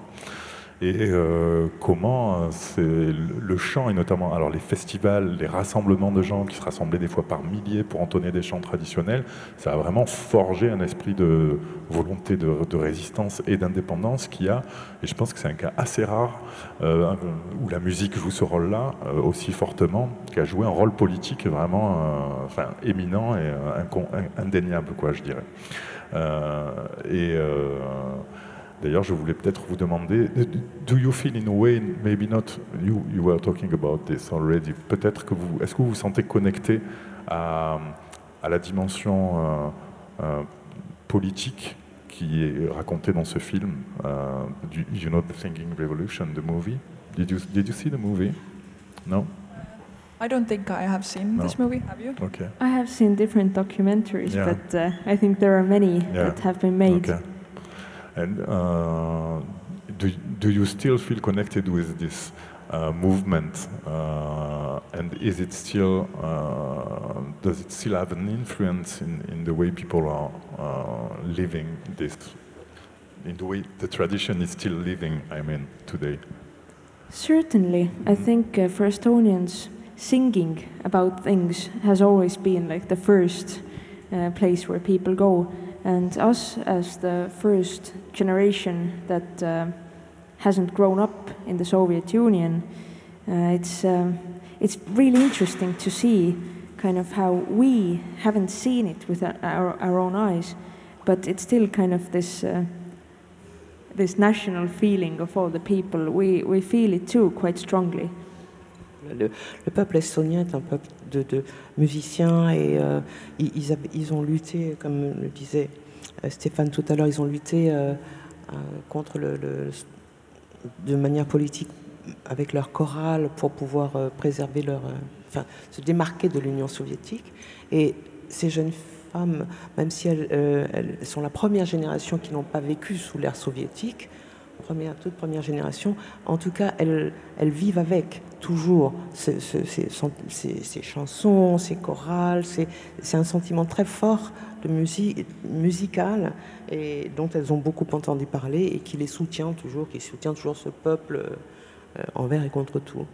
[0.82, 6.44] Et euh, comment euh, le chant et notamment alors les festivals, les rassemblements de gens
[6.46, 9.24] qui se rassemblaient des fois par milliers pour entonner des chants traditionnels,
[9.58, 14.64] ça a vraiment forgé un esprit de volonté de, résistance et d'indépendance qui a,
[15.04, 16.42] et je pense que c'est un cas assez rare
[16.82, 17.14] euh,
[17.62, 22.48] où la musique joue ce rôle-là aussi fortement, qui a joué un rôle politique vraiment
[22.82, 23.52] éminent et
[24.38, 25.44] indéniable, quoi, je dirais.
[27.10, 27.38] et
[28.82, 30.28] D'ailleurs, je voulais peut-être vous demander,
[30.88, 34.74] do you feel in a way, maybe not, you, you were talking about this already,
[34.88, 36.82] peut-être que vous, est-ce que vous vous sentez connecté
[37.28, 37.80] à,
[38.42, 40.42] à la dimension euh, euh,
[41.08, 41.76] politique
[42.08, 43.72] qui est racontée dans ce film,
[44.04, 44.08] uh,
[44.94, 46.80] you know, The Thinking Revolution, the movie?
[47.16, 48.32] Did you, did you see the movie?
[49.06, 49.28] No?
[50.20, 51.44] I don't think I have seen no.
[51.44, 51.82] this movie.
[51.88, 52.16] Have you?
[52.22, 52.48] Okay.
[52.60, 54.54] I have seen different documentaries, yeah.
[54.54, 56.30] but uh, I think there are many yeah.
[56.30, 57.10] that have been made.
[57.10, 57.20] Okay.
[58.16, 59.42] And uh,
[59.98, 62.32] do, do you still feel connected with this
[62.70, 63.68] uh, movement?
[63.86, 69.54] Uh, and is it still, uh, does it still have an influence in, in the
[69.54, 72.18] way people are uh, living this,
[73.26, 76.20] in the way the tradition is still living, I mean, today?
[77.10, 77.92] Certainly.
[78.06, 83.62] I think uh, for Estonians, singing about things has always been like the first
[84.36, 85.50] place where people go.
[85.84, 89.68] And us, as the first generation that uh,
[90.38, 92.64] hasn't grown up in the Soviet Union,
[93.28, 94.20] uh, it's, um,
[94.60, 96.38] it's really interesting to see
[96.78, 100.56] kind of how we haven't seen it with our, our own eyes,
[101.06, 102.64] but it's still kind of this, uh,
[103.96, 106.10] this national feeling of all the people.
[106.10, 108.10] We, we feel it too quite strongly.
[109.18, 109.30] Le,
[109.66, 111.44] le, peuple estonien est un peuple de,
[111.78, 113.00] musiciens et euh,
[113.40, 115.70] ils, ont lutté, comme le disait
[116.24, 117.94] euh, Stéphane tout à l'heure, ils ont lutté euh,
[118.90, 121.70] contre de manière politique
[122.26, 124.82] avec leur chorale pour pouvoir préserver leur,
[125.72, 127.32] se démarquer de l'Union soviétique.
[127.72, 127.96] Et
[128.28, 128.72] ces jeunes
[129.14, 129.46] femmes,
[129.78, 134.10] même si elles, sont la première génération qui n'ont pas vécu sous l'ère soviétique,
[134.64, 135.96] première, toute première génération,
[136.26, 139.40] en tout cas, elles vivent avec toujours ces,
[140.82, 142.44] chansons, ces chorales.
[142.44, 144.32] C'est un sentiment très fort
[144.64, 146.34] de musique musicale
[146.70, 150.58] et dont elles ont beaucoup entendu parler et qui les soutient toujours, qui soutient toujours
[150.58, 151.24] ce peuple
[151.98, 153.06] euh, envers et contre tout.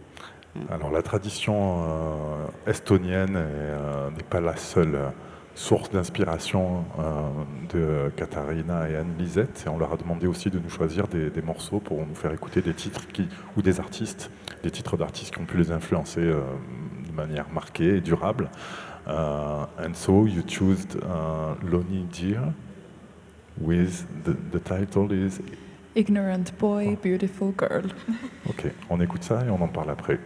[0.70, 4.98] Alors la tradition euh, estonienne euh, n'est pas la seule
[5.58, 6.84] source d'inspiration
[7.72, 9.64] de Katharina et Anne Lisette.
[9.66, 12.32] Et on leur a demandé aussi de nous choisir des, des morceaux pour nous faire
[12.32, 14.30] écouter des titres qui, ou des artistes,
[14.62, 18.48] des titres d'artistes qui ont pu les influencer de manière marquée et durable.
[19.08, 22.52] Uh, and so you chose uh, Lonnie Deer
[23.58, 25.40] with the, the title is
[25.94, 26.96] Ignorant Boy, oh.
[27.02, 27.86] Beautiful Girl.
[28.46, 30.20] ok, on écoute ça et on en parle après.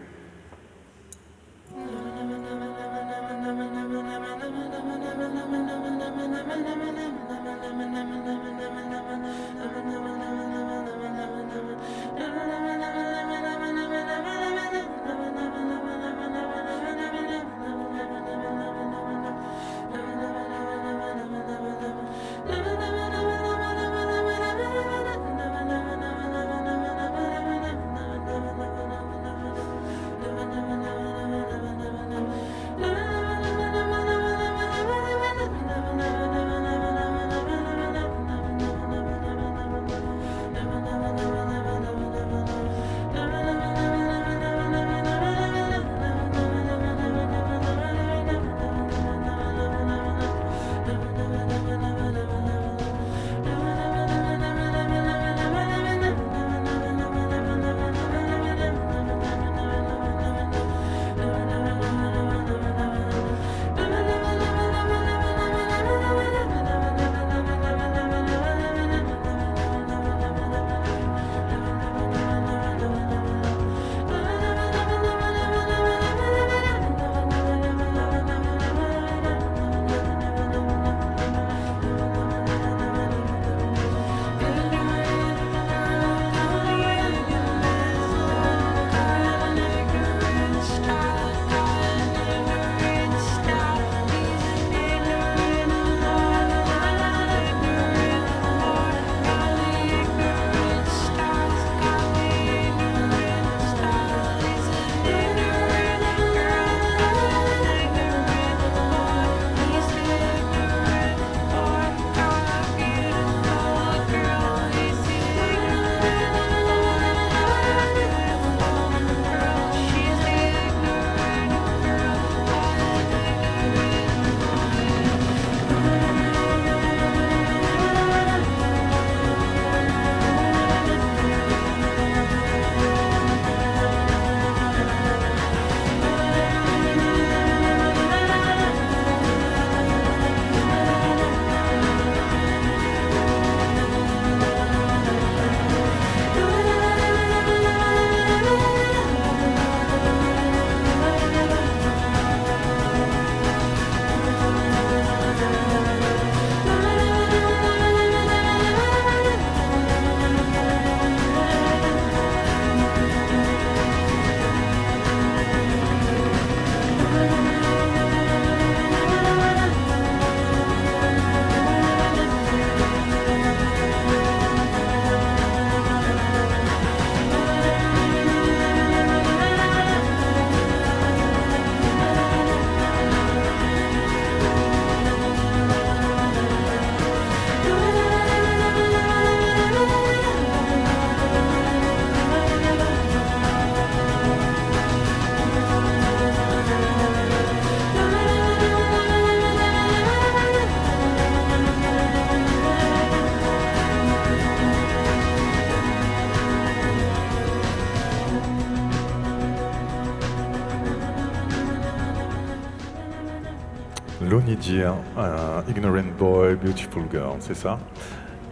[215.18, 217.78] Euh, Ignorant Boy, Beautiful Girl, c'est ça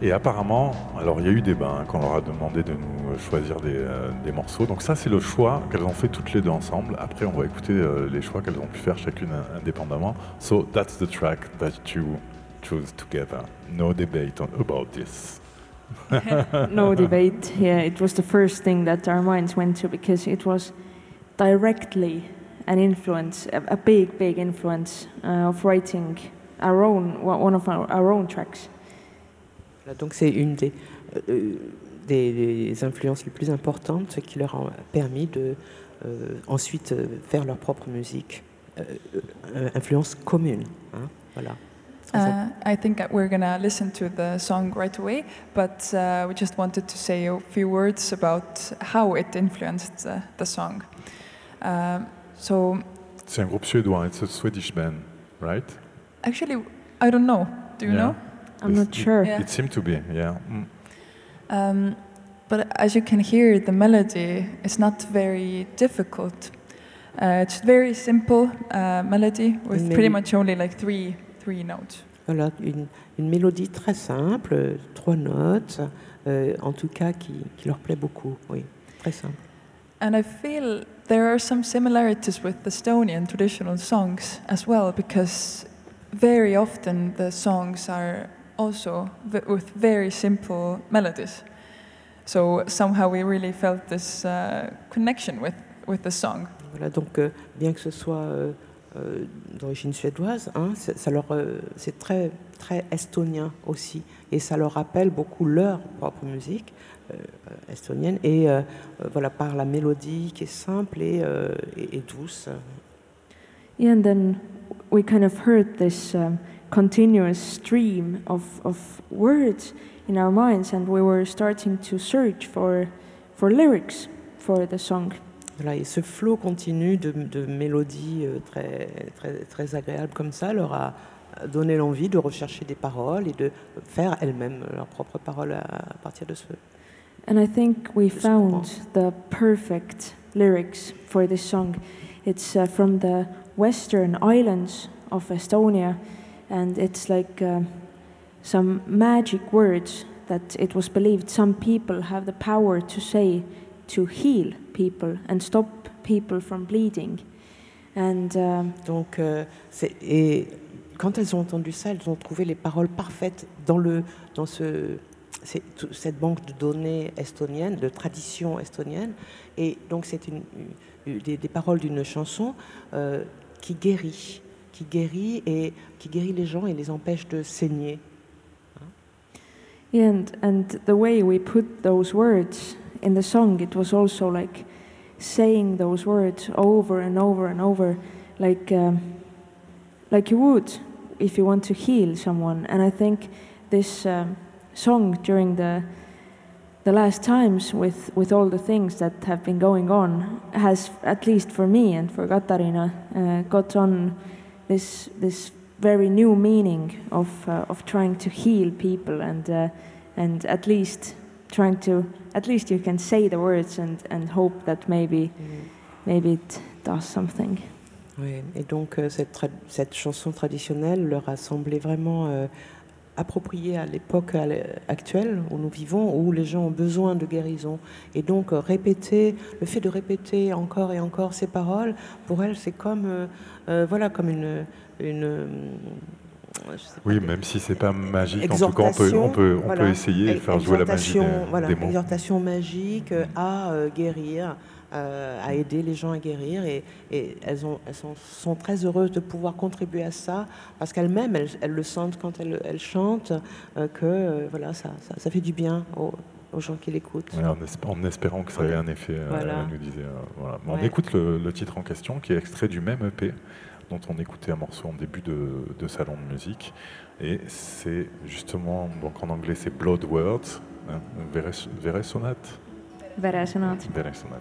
[0.03, 2.73] Et apparemment, alors il y a eu débat hein, quand on leur a demandé de
[2.73, 4.67] nous choisir des, euh, des morceaux.
[4.67, 6.97] Donc ça, c'est le choix qu'elles ont fait toutes les deux ensemble.
[6.99, 10.15] Après, on va écouter euh, les choix qu'elles ont pu faire chacune euh, indépendamment.
[10.39, 12.19] So that's the track that you
[12.63, 13.43] choose together.
[13.71, 15.41] No debate on, about this.
[16.71, 17.53] no debate.
[17.59, 20.73] Yeah, it was the first thing that our minds went to because it was
[21.37, 22.23] directly
[22.67, 26.19] an influence, a, a big, big influence uh, of writing
[26.61, 28.69] our own one of our, our own tracks.
[29.99, 30.73] Donc c'est une des,
[31.29, 31.55] euh,
[32.07, 35.57] des, des influences les plus importantes, ce qui leur a permis de
[36.05, 38.43] euh, ensuite euh, faire leur propre musique.
[38.79, 38.85] Euh,
[39.57, 40.65] euh, influence commune.
[40.95, 41.57] hein, voilà.
[42.13, 46.35] Uh, I think that we're gonna listen to the song right away, but uh, we
[46.35, 50.83] just wanted to say a few words about how it influenced uh, the song.
[51.63, 52.79] Um, so,
[53.27, 55.03] C'est un groupe suédois, it's a Swedish band,
[55.41, 55.65] right?
[56.25, 56.57] Actually,
[57.01, 57.47] I don't know.
[57.79, 57.99] Do you Yeah.
[58.03, 58.15] know?
[58.63, 59.25] I'm It's- not sure.
[59.25, 59.41] Yeah.
[59.41, 60.37] It seemed to be, yeah.
[60.51, 60.67] Mm.
[61.51, 61.97] Um,
[62.49, 66.51] but as you can hear, the melody is not very difficult.
[67.21, 72.03] Uh, it's very simple uh, melody with Maybe- pretty much only like three three notes.
[72.29, 72.87] Voilà, une,
[73.19, 75.81] une mélodie très simple, trois notes,
[76.27, 78.37] euh, en tout cas qui, qui leur plaît beaucoup.
[78.49, 78.65] Oui,
[79.01, 79.35] très simple.
[80.01, 85.67] And I feel there are some similarities with Estonian traditional songs as well, because
[86.21, 91.43] very often the songs are also v- with very simple melodies.
[92.27, 95.55] So somehow we really felt this uh, connection with,
[95.87, 96.47] with the song.
[96.73, 98.53] Voilà, donc euh, bien que ce soit euh,
[98.97, 99.25] euh,
[99.59, 104.73] d'origine suédoise, hein, c'est- ça leur, euh, c'est très, très estonien aussi, et ça leur
[104.73, 106.73] rappelle beaucoup leur propre musique
[107.13, 107.17] euh,
[107.73, 108.61] estonienne, et euh,
[109.13, 112.49] voilà par la mélodie qui est simple et, euh, et- et douce.
[113.79, 114.39] Yeah, and then
[114.91, 116.39] we kind of heard this um,
[116.71, 119.73] continuous stream of, of words
[120.09, 122.89] in our minds, and we were starting to search for,
[123.37, 125.13] for lyrics for the song.
[125.59, 130.55] Voilà, et ce flot continu de, de mélodies euh, très, très, très agréables comme ça
[130.55, 130.95] leur a
[131.47, 133.51] donné l'envie de rechercher des paroles et de
[133.85, 136.47] faire elles-mêmes leurs propres paroles à, à partir de ce.
[137.29, 138.65] And I think we found
[138.95, 141.77] the perfect lyrics for this song.
[142.25, 143.27] It's uh, from the
[143.61, 145.97] western islands of Estonia,
[146.51, 147.67] and it's like um
[148.43, 153.43] some magic words that it was believed some people have the power to say
[153.89, 155.67] to heal people and stop
[156.05, 157.19] people from bleeding.
[157.97, 159.45] And um, Donc, euh,
[160.01, 160.47] et
[160.97, 164.05] quand elles ont entendu ça, elles ont trouvé les paroles parfaites dans, le,
[164.35, 164.97] dans ce,
[165.43, 169.13] cette banque de données estonienne, de tradition estonienne.
[169.59, 170.43] Et donc, c'est une,
[171.07, 172.55] une- des, des paroles d'une chanson
[172.95, 173.25] euh,
[173.61, 174.41] qui guérit,
[174.73, 177.99] qui guérit et qui guérit les gens et les empêche de saigner.
[179.93, 184.65] And, and the way we put those words in the song, it was also like
[185.19, 187.99] saying those words over and over and over,
[188.39, 189.01] like um,
[190.11, 190.73] like you would
[191.19, 192.67] if you want to heal someone.
[192.67, 193.29] And I think
[193.71, 194.37] this um,
[194.75, 195.83] song during the
[196.85, 201.27] the last times with, with all the things that have been going on has, at
[201.27, 204.17] least for me and for Katarina, uh, got on
[204.69, 205.51] this this
[205.81, 209.69] very new meaning of uh, of trying to heal people and uh,
[210.17, 211.15] and at least
[211.51, 212.05] trying to
[212.35, 215.31] at least you can say the words and and hope that maybe
[216.07, 217.59] maybe it does something.
[218.19, 222.49] Oui, et donc euh, cette, cette chanson traditionnelle leur a semblé vraiment
[223.21, 224.35] appropriée à l'époque
[224.89, 227.79] actuelle où nous vivons, où les gens ont besoin de guérison.
[228.15, 231.95] Et donc euh, répéter, le fait de répéter encore et encore ces paroles,
[232.27, 233.27] pour elles, c'est comme, euh,
[233.69, 234.65] euh, voilà, comme une...
[234.99, 235.47] une
[237.05, 239.85] Oui, même si c'est pas magique, en tout cas, on peut, on peut, on voilà.
[239.85, 241.87] peut essayer et faire jouer la magie des, voilà, des mots.
[241.87, 244.57] exhortation magique à euh, guérir,
[244.93, 246.65] euh, à aider les gens à guérir.
[246.65, 250.47] Et, et elles, ont, elles sont, sont très heureuses de pouvoir contribuer à ça,
[250.79, 253.33] parce qu'elles-mêmes, elles, elles le sentent quand elles, elles chantent,
[253.77, 256.13] euh, que euh, voilà, ça, ça, ça fait du bien aux,
[256.53, 257.33] aux gens qui l'écoutent.
[257.35, 259.65] Ouais, en, esp- en espérant que ça ait un effet, Voilà.
[259.67, 260.03] elle nous disait.
[260.03, 260.59] euh, voilà.
[260.67, 263.33] Bon, On écoute le, le titre en question, qui est extrait du même EP,
[263.91, 266.73] dont on écoutait un morceau en début de, de salon de musique.
[267.21, 271.01] Et c'est justement, donc en anglais, c'est Blood Words, hein,
[271.35, 272.35] Veres- Veresonat
[273.19, 274.41] Veresõnad.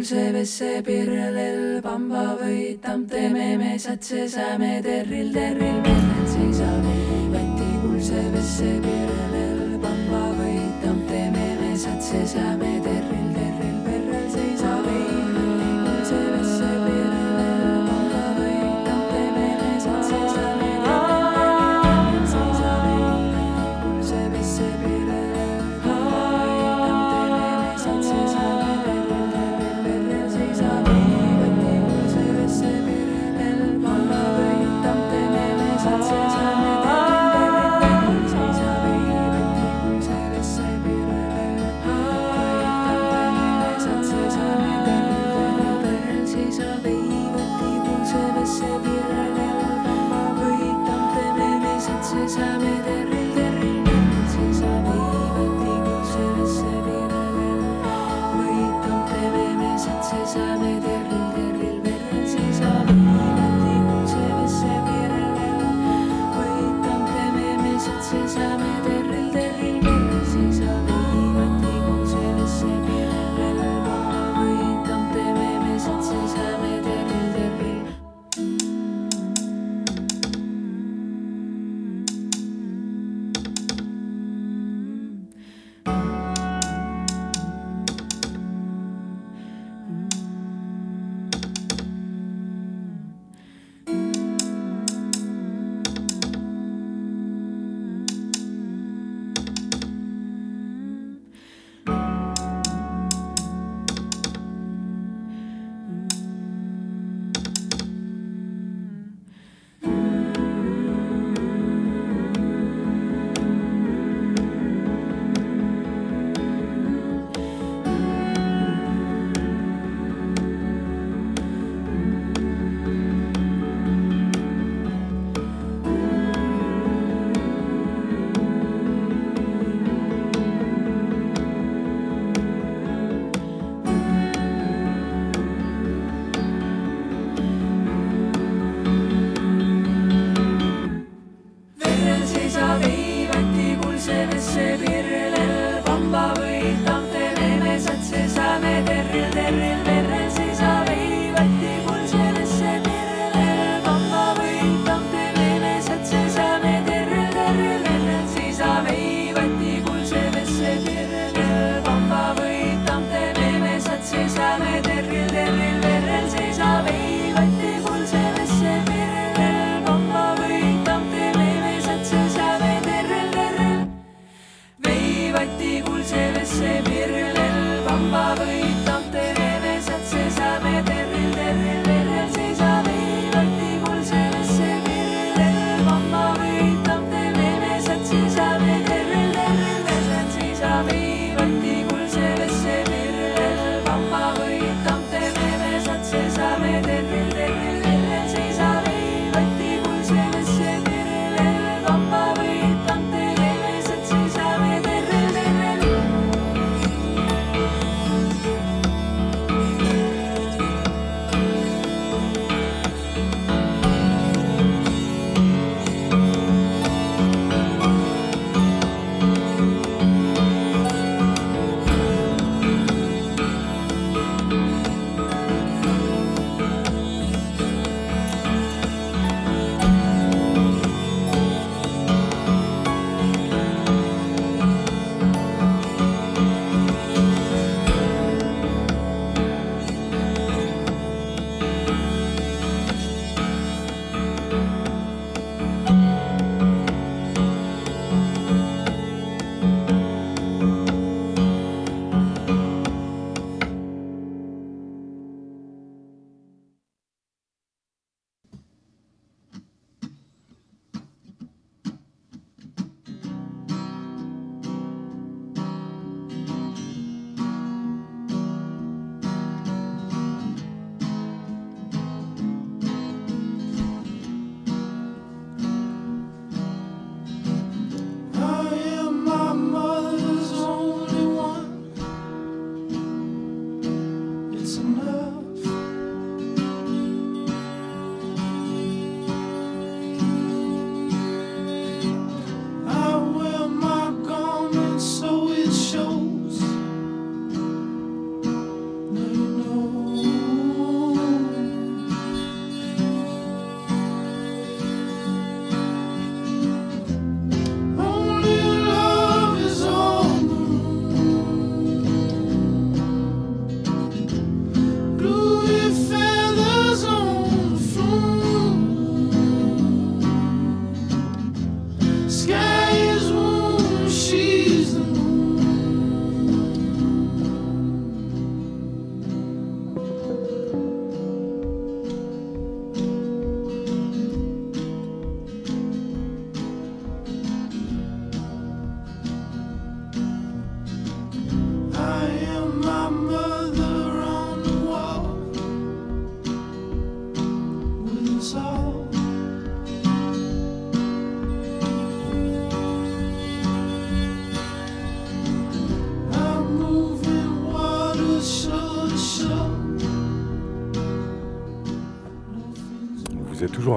[0.00, 6.94] pulsevesse pirrelel pamba võitam, teeme me satse, saame terril, terril, menned seisame,
[7.34, 8.89] Läti pulsevesse pirrelel.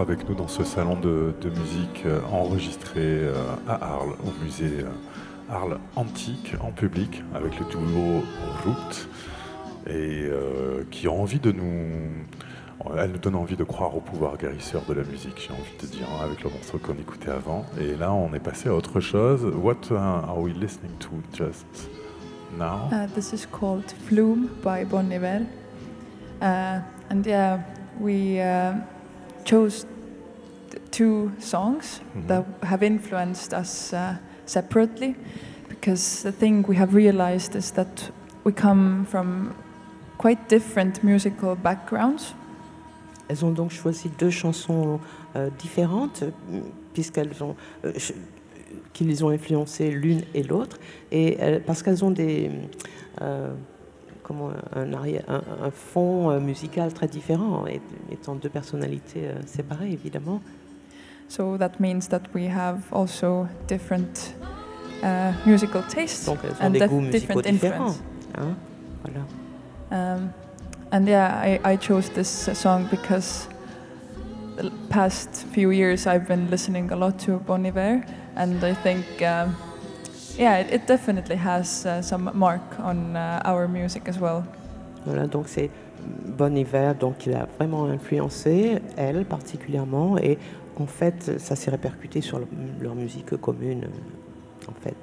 [0.03, 3.33] Avec nous dans ce salon de, musique euh, enregistré euh,
[3.69, 8.21] à Arles, au musée euh, Arles Antique, en public, avec le duo
[8.65, 9.07] Route,
[9.87, 10.29] et
[10.91, 11.91] qui ont envie de nous.
[12.97, 15.87] Elle nous donne envie de croire au pouvoir guérisseur de la musique, j'ai envie de
[15.87, 17.65] dire, hein, avec le morceau qu'on écoutait avant.
[17.79, 19.45] Et là, on est passé à autre chose.
[19.45, 21.65] What uh, are we listening to just
[22.57, 22.89] now?
[22.91, 25.45] Uh, this is called Flume by Bon Iver.
[26.41, 26.79] Uh,
[27.09, 27.59] and yeah,
[27.99, 28.73] we uh,
[29.43, 29.85] chose
[30.95, 32.27] two songs Mhm.
[32.27, 34.15] that have influenced us uh,
[34.45, 35.15] separately
[35.69, 38.11] because the thing we have realized is that
[38.45, 39.53] we come from
[40.17, 42.35] quite different musical backgrounds.
[43.27, 44.99] Elles ont donc choisi deux chansons
[45.35, 46.23] euh, différentes,
[46.93, 47.91] puisqu'elles ont, euh,
[48.93, 50.77] qui les ont influencées l'une et l'autre,
[51.11, 52.51] et euh, parce qu'elles ont des,
[53.21, 53.51] euh,
[54.21, 57.81] comment, un, arrière- un, un fond euh, musical très différent, et-
[58.11, 60.41] étant deux personnalités euh, séparées évidemment.
[61.28, 64.36] So that means that we have also different
[65.03, 66.74] uh, musical tastes Donc and
[67.11, 68.01] different influence.
[68.38, 68.55] hein.
[69.03, 69.26] Voilà.
[69.91, 70.34] Um,
[70.91, 73.47] and yeah, I, I chose this song because
[74.57, 78.03] the past few years I've been listening a lot to Bon Iver,
[78.36, 79.55] and I think, um,
[80.38, 84.43] yeah, it, it definitely has uh, some mark on uh, our music as well.
[85.05, 85.69] Voilà, donc c'est
[86.38, 90.38] Bon Hiver, donc il a vraiment influencé, elle particulièrement, et
[90.78, 92.47] en fait, ça s'est répercuté sur le-
[92.82, 94.95] leur musique commune, euh, en fait.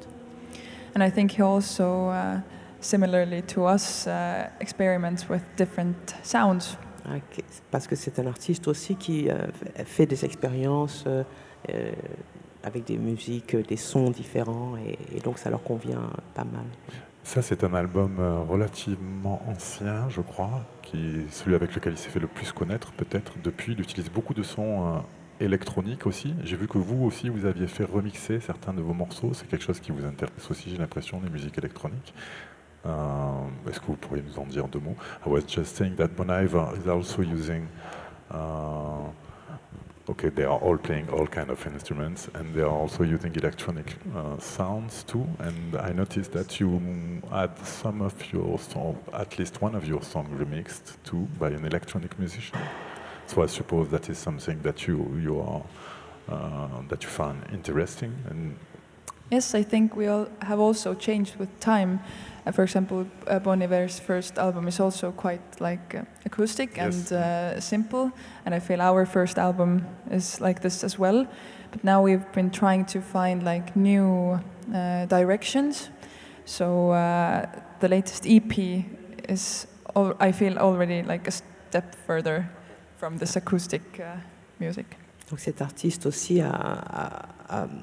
[0.96, 2.40] And I think he also, uh,
[2.80, 6.76] similarly to us, uh, experiments with different sounds.
[7.06, 7.44] Ah, ok.
[7.70, 9.46] Parce que c'est un artiste aussi qui euh,
[9.84, 11.22] fait des expériences euh,
[11.70, 11.92] euh,
[12.62, 16.64] avec des musiques, des sons différents, et, et donc ça leur convient pas mal.
[17.22, 21.98] Ça, c'est un album euh, relativement ancien, je crois, qui est celui avec lequel il
[21.98, 23.34] s'est fait le plus connaître, peut-être.
[23.44, 25.02] Depuis, il utilise beaucoup de sons
[25.40, 26.34] électroniques aussi.
[26.44, 29.32] J'ai vu que vous aussi, vous aviez fait remixer certains de vos morceaux.
[29.34, 32.14] C'est quelque chose qui vous intéresse aussi, j'ai l'impression, les musiques électroniques.
[32.86, 34.96] Euh, Est-ce que vous pourriez nous en dire deux mots?
[35.26, 37.66] I was just saying that Bon Iver is also using.
[38.30, 39.10] Uh,
[40.08, 43.96] okay, they are all playing all kind of instruments, and they are also using electronic
[44.16, 45.26] uh, sounds too.
[45.40, 46.80] And I noticed that you
[47.30, 51.64] had some of your song, at least one of your songs remixed too by an
[51.66, 52.58] electronic musician.
[53.30, 55.62] So I suppose that is something that you you are
[56.28, 58.56] uh, that you find interesting and
[59.32, 62.00] Yes, I think we all have also changed with time.
[62.44, 67.12] Uh, for example, uh, Bon Iver's first album is also quite like uh, acoustic Yes.
[67.12, 68.10] and uh, simple,
[68.44, 71.26] and I feel our first album is like this as well.
[71.70, 74.40] But now we've been trying to find like new
[74.74, 75.90] uh, directions.
[76.44, 77.46] So uh,
[77.78, 78.84] the latest EP
[79.28, 82.48] is, al- I feel, already like a step further
[83.00, 84.18] from this acoustic uh,
[84.60, 84.86] music.
[85.30, 87.28] Donc cet artiste aussi a,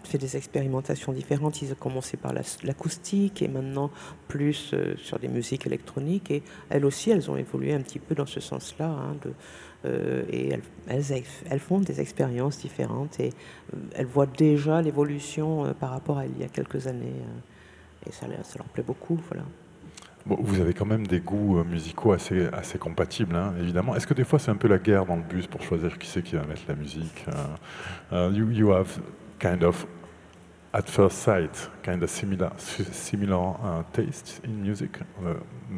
[0.03, 1.61] fait des expérimentations différentes.
[1.61, 3.89] Ils ont commencé par la- l'acoustique et maintenant
[4.27, 6.29] plus euh, sur des musiques électroniques.
[6.29, 8.87] Et elles aussi, elles ont évolué un petit peu dans ce sens-là.
[8.89, 9.15] hein,
[9.85, 10.49] euh, et
[10.87, 16.37] elles, font des expériences différentes et euh, elles voient déjà l'évolution par rapport à il
[16.37, 17.21] y a quelques années.
[18.05, 19.19] et ça, ça leur plaît beaucoup.
[19.29, 19.43] Voilà.
[20.29, 23.95] Vous avez quand même des goûts euh, musicaux assez, compatibles, hein, évidemment.
[23.95, 26.07] Est-ce que des fois c'est un peu la guerre dans le bus pour choisir qui
[26.07, 27.25] c'est qui va mettre la musique
[28.11, 28.99] uh, you, you have
[29.39, 29.85] kind of,
[30.73, 35.33] at first sight, kind of similar, si- similar uh, tastes in music, uh,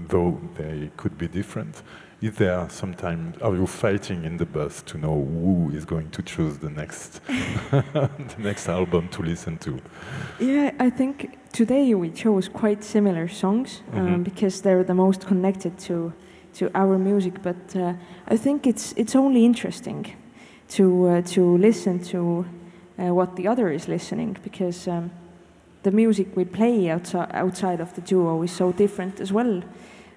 [0.08, 1.84] though they could be different.
[2.22, 6.22] Is there sometimes, are you fighting in the bus to know who is going to
[6.22, 7.22] choose the next,
[7.72, 9.80] the next album to listen to?
[10.38, 14.24] Yeah, I think today we chose quite similar songs um, Mhm.
[14.24, 16.12] because they're the most connected to
[16.54, 17.34] to our music.
[17.44, 17.94] But uh,
[18.34, 20.06] I think it's it's only interesting
[20.76, 22.46] to uh, to listen to
[22.98, 25.10] uh, what the other is listening because um,
[25.84, 29.58] the music we play outside outside of the duo is so different as well,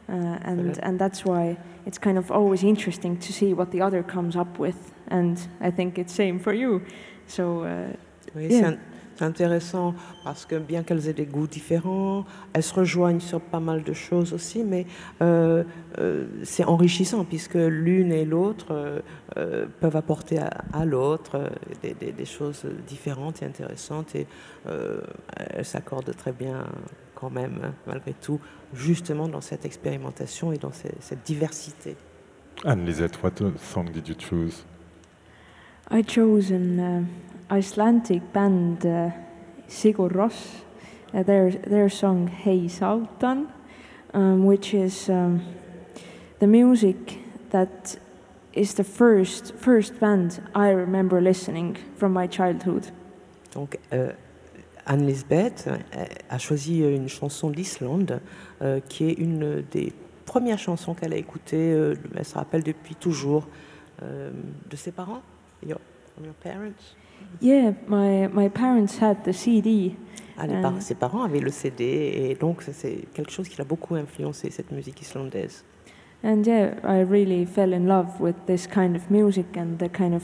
[0.08, 1.56] uh, and and that's why
[1.86, 4.76] it's kind of always interesting to see what the other comes up with.
[5.08, 6.80] And I think it's same for you.
[7.26, 7.64] So.
[7.64, 7.68] Uh,
[8.34, 8.76] Yeah.
[9.16, 9.94] C'est intéressant
[10.24, 13.92] parce que bien qu'elles aient des goûts différents, elles se rejoignent sur pas mal de
[13.92, 14.86] choses aussi, mais
[15.20, 15.64] euh,
[15.98, 19.00] euh, c'est enrichissant puisque l'une et l'autre
[19.36, 21.50] euh, peuvent apporter à, à l'autre
[21.82, 24.26] des, des- des choses différentes et intéressantes et
[24.66, 25.00] euh,
[25.36, 26.64] elles s'accordent très bien
[27.14, 28.40] quand même, hein, malgré tout,
[28.74, 31.96] justement dans cette expérimentation et dans ces- cette diversité.
[32.64, 34.64] And Lisette, what song did you choose?
[35.90, 37.02] I chose an uh,
[37.52, 39.10] Icelandic band, uh,
[39.68, 40.64] Sigur Rós,
[41.12, 43.46] uh, their, their song Hey Sultan,
[44.14, 45.42] um, which is um,
[46.38, 47.18] the music
[47.50, 47.98] that
[48.54, 52.90] is the first first band I remember listening from my childhood.
[53.52, 54.12] Donc, euh,
[54.86, 58.22] Anne-Lisbeth euh, a choisi une chanson d'Islande
[58.62, 59.92] euh, qui est une des
[60.24, 61.74] premières chansons qu'elle a écoutées.
[61.74, 63.46] euh, elle se rappelle depuis toujours
[64.02, 64.30] euh,
[64.70, 65.20] de ses parents,
[65.62, 65.78] your,
[66.24, 66.96] your parents.
[67.40, 69.96] Yeah, my my parents had the CD,
[70.38, 70.80] Ah, les par- Euh.
[70.80, 71.84] ses parents avaient le CD
[72.30, 75.64] et donc c'est quelque chose qui l'a beaucoup influencé cette musique islandaise.
[76.24, 80.14] and yeah, I really fell in love with this kind of music and the kind
[80.14, 80.22] of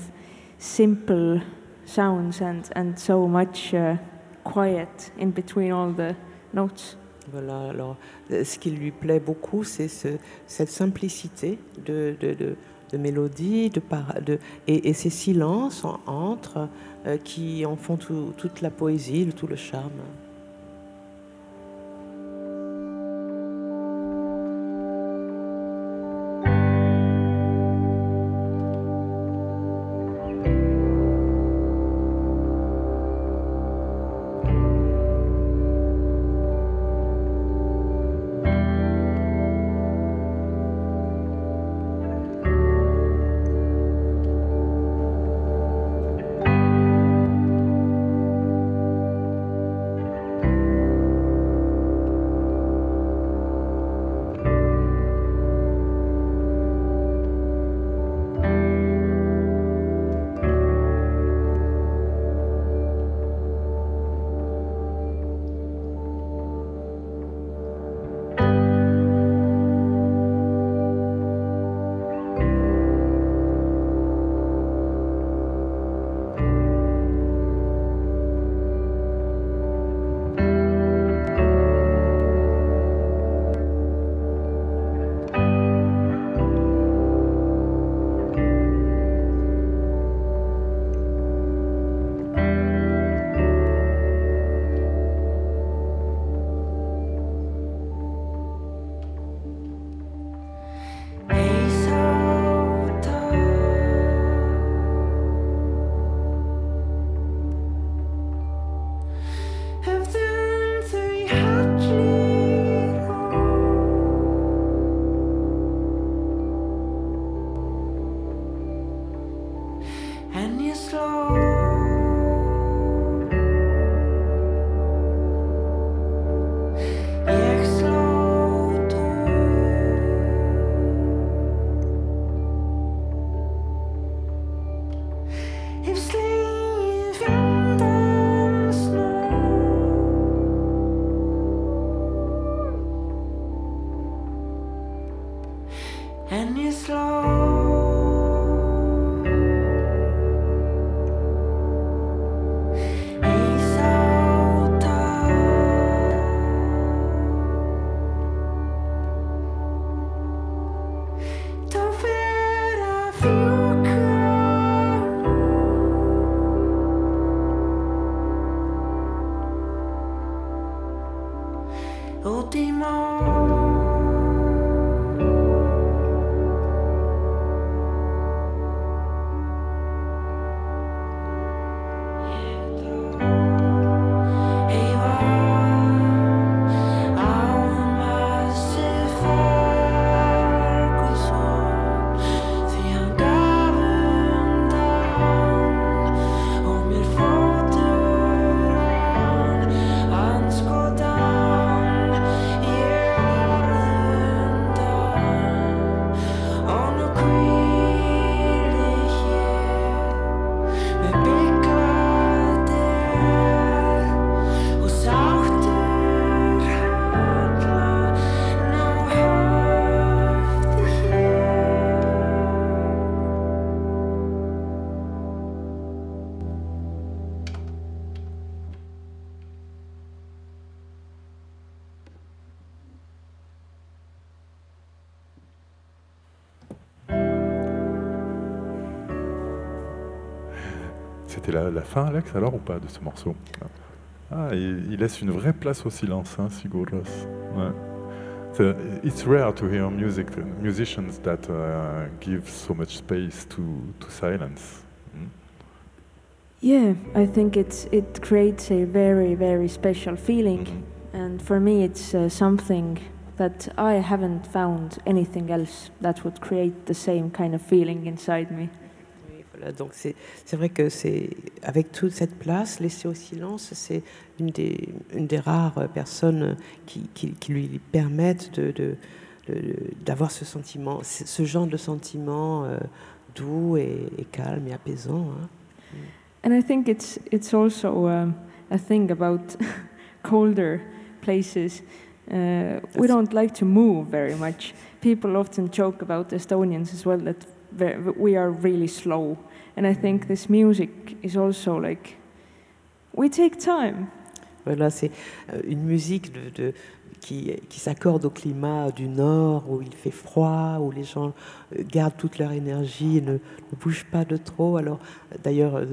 [0.59, 1.41] simple
[1.85, 3.97] sounds and and so much uh,
[4.45, 6.15] quiet in between all the
[6.53, 6.97] notes.
[7.31, 7.97] Voilà, alors
[8.31, 12.57] euh, ce qui lui plaît beaucoup, c'est ce- cette simplicité de, de, de,
[12.93, 13.81] de mélodie de
[14.25, 16.69] de, et, ces silences en- entre
[17.07, 19.91] euh, qui en font tout- toute la poésie, tout le charme.
[241.65, 243.35] La, la fin, Alex, alors, ou pas, de ce morceau?
[244.31, 247.27] Ah, il, il laisse une vraie place au silence, hein, Sigur Rós.
[248.55, 250.27] So, it's rare to hear music,
[250.61, 253.63] musicians that uh, give so much space to,
[254.01, 254.83] to silence.
[255.15, 255.29] Mm.
[256.61, 260.83] Yeah, I think it's it creates a very very special feeling, Mhm.
[261.13, 262.99] and for me it's uh, something
[263.37, 268.51] that I haven't found anything else that would create the same kind of feeling inside
[268.51, 268.69] me.
[269.59, 270.15] Voilà, donc c'est
[270.57, 271.31] vrai que c'est
[271.63, 274.03] avec toute cette place laissée au silence, c'est
[274.39, 276.57] une des, une des rares personnes
[276.87, 278.97] qui, qui, qui lui permettent de,
[280.05, 282.79] d'avoir ce sentiment, ce genre de sentiment euh,
[283.35, 285.27] doux et, et calme et apaisant.
[285.33, 285.49] hein.
[286.45, 288.35] And I think it's it's also um,
[288.71, 289.57] a thing about
[290.23, 290.81] colder
[291.21, 291.83] places.
[292.31, 294.73] Uh, we don't like to move very much.
[295.01, 297.45] People often joke about Estonians as well that
[298.17, 299.37] we are really slow,
[299.79, 300.91] and I think this music
[301.23, 302.17] is also like
[303.15, 304.07] we take time.
[304.67, 305.11] Voilà, c'est
[305.53, 306.31] euh, une musique
[307.21, 311.33] qui, qui s'accorde au climat du nord où il fait froid, où les gens
[311.77, 313.39] euh, gardent toute leur énergie et ne,
[313.81, 314.77] bougent pas de trop.
[314.77, 314.99] Alors,
[315.43, 315.87] d'ailleurs, euh,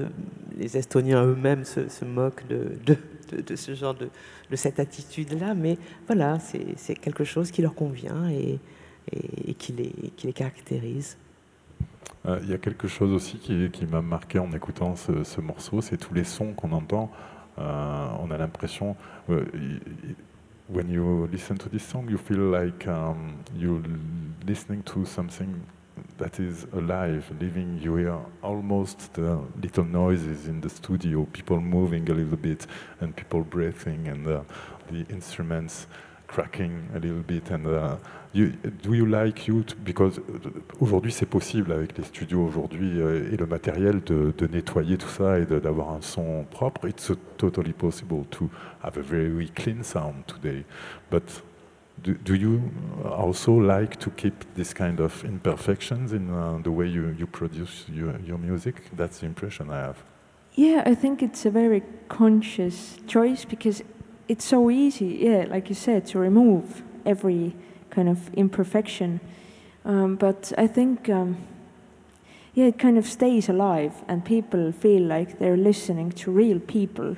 [0.58, 4.08] les Estoniens eux-mêmes se, moquent de, de- ce genre de,
[4.50, 8.58] de cette attitude-là, mais voilà, c'est quelque chose qui leur convient et,
[9.12, 11.16] et- et qui, les, qui les caractérise.
[12.26, 15.40] Euh, Il y a quelque chose aussi qui, qui m'a marqué en écoutant ce, ce
[15.40, 17.10] morceau, c'est tous les sons qu'on entend.
[17.58, 18.96] Euh, on a l'impression,
[19.30, 19.44] euh,
[20.68, 23.80] when you listen to this song, you feel like um, you're
[24.46, 25.48] listening to something
[26.18, 27.78] that is alive, living.
[27.80, 32.66] You hear almost the little noises in the studio, people moving a little bit,
[33.00, 34.40] and people breathing, and uh,
[34.90, 35.86] the instruments
[36.26, 37.50] cracking a little bit.
[37.50, 37.96] And uh,
[38.32, 38.52] you,
[38.82, 40.22] do you like you to- because uh,
[40.80, 45.08] aujourd'hui c'est possible avec les studios aujourd'hui euh, et le matériel de, de nettoyer tout
[45.08, 46.86] ça et d'avoir un son propre.
[46.88, 48.50] It's totally possible to
[48.82, 50.64] have a very clean sound today.
[51.10, 51.42] But
[52.02, 52.60] do, do you
[53.04, 57.86] also like to keep this kind of imperfections in uh, the way you, you produce
[57.88, 58.76] your, your music?
[58.96, 59.96] That's the impression I have.
[60.56, 63.82] Yeah, I think it's a very conscious choice because
[64.28, 67.54] it's so easy, yeah, like you said, to remove every
[67.90, 69.20] kind of imperfection.
[69.84, 71.36] Um, but I think, um,
[72.54, 77.16] yeah, it kind of stays alive, and people feel like they're listening to real people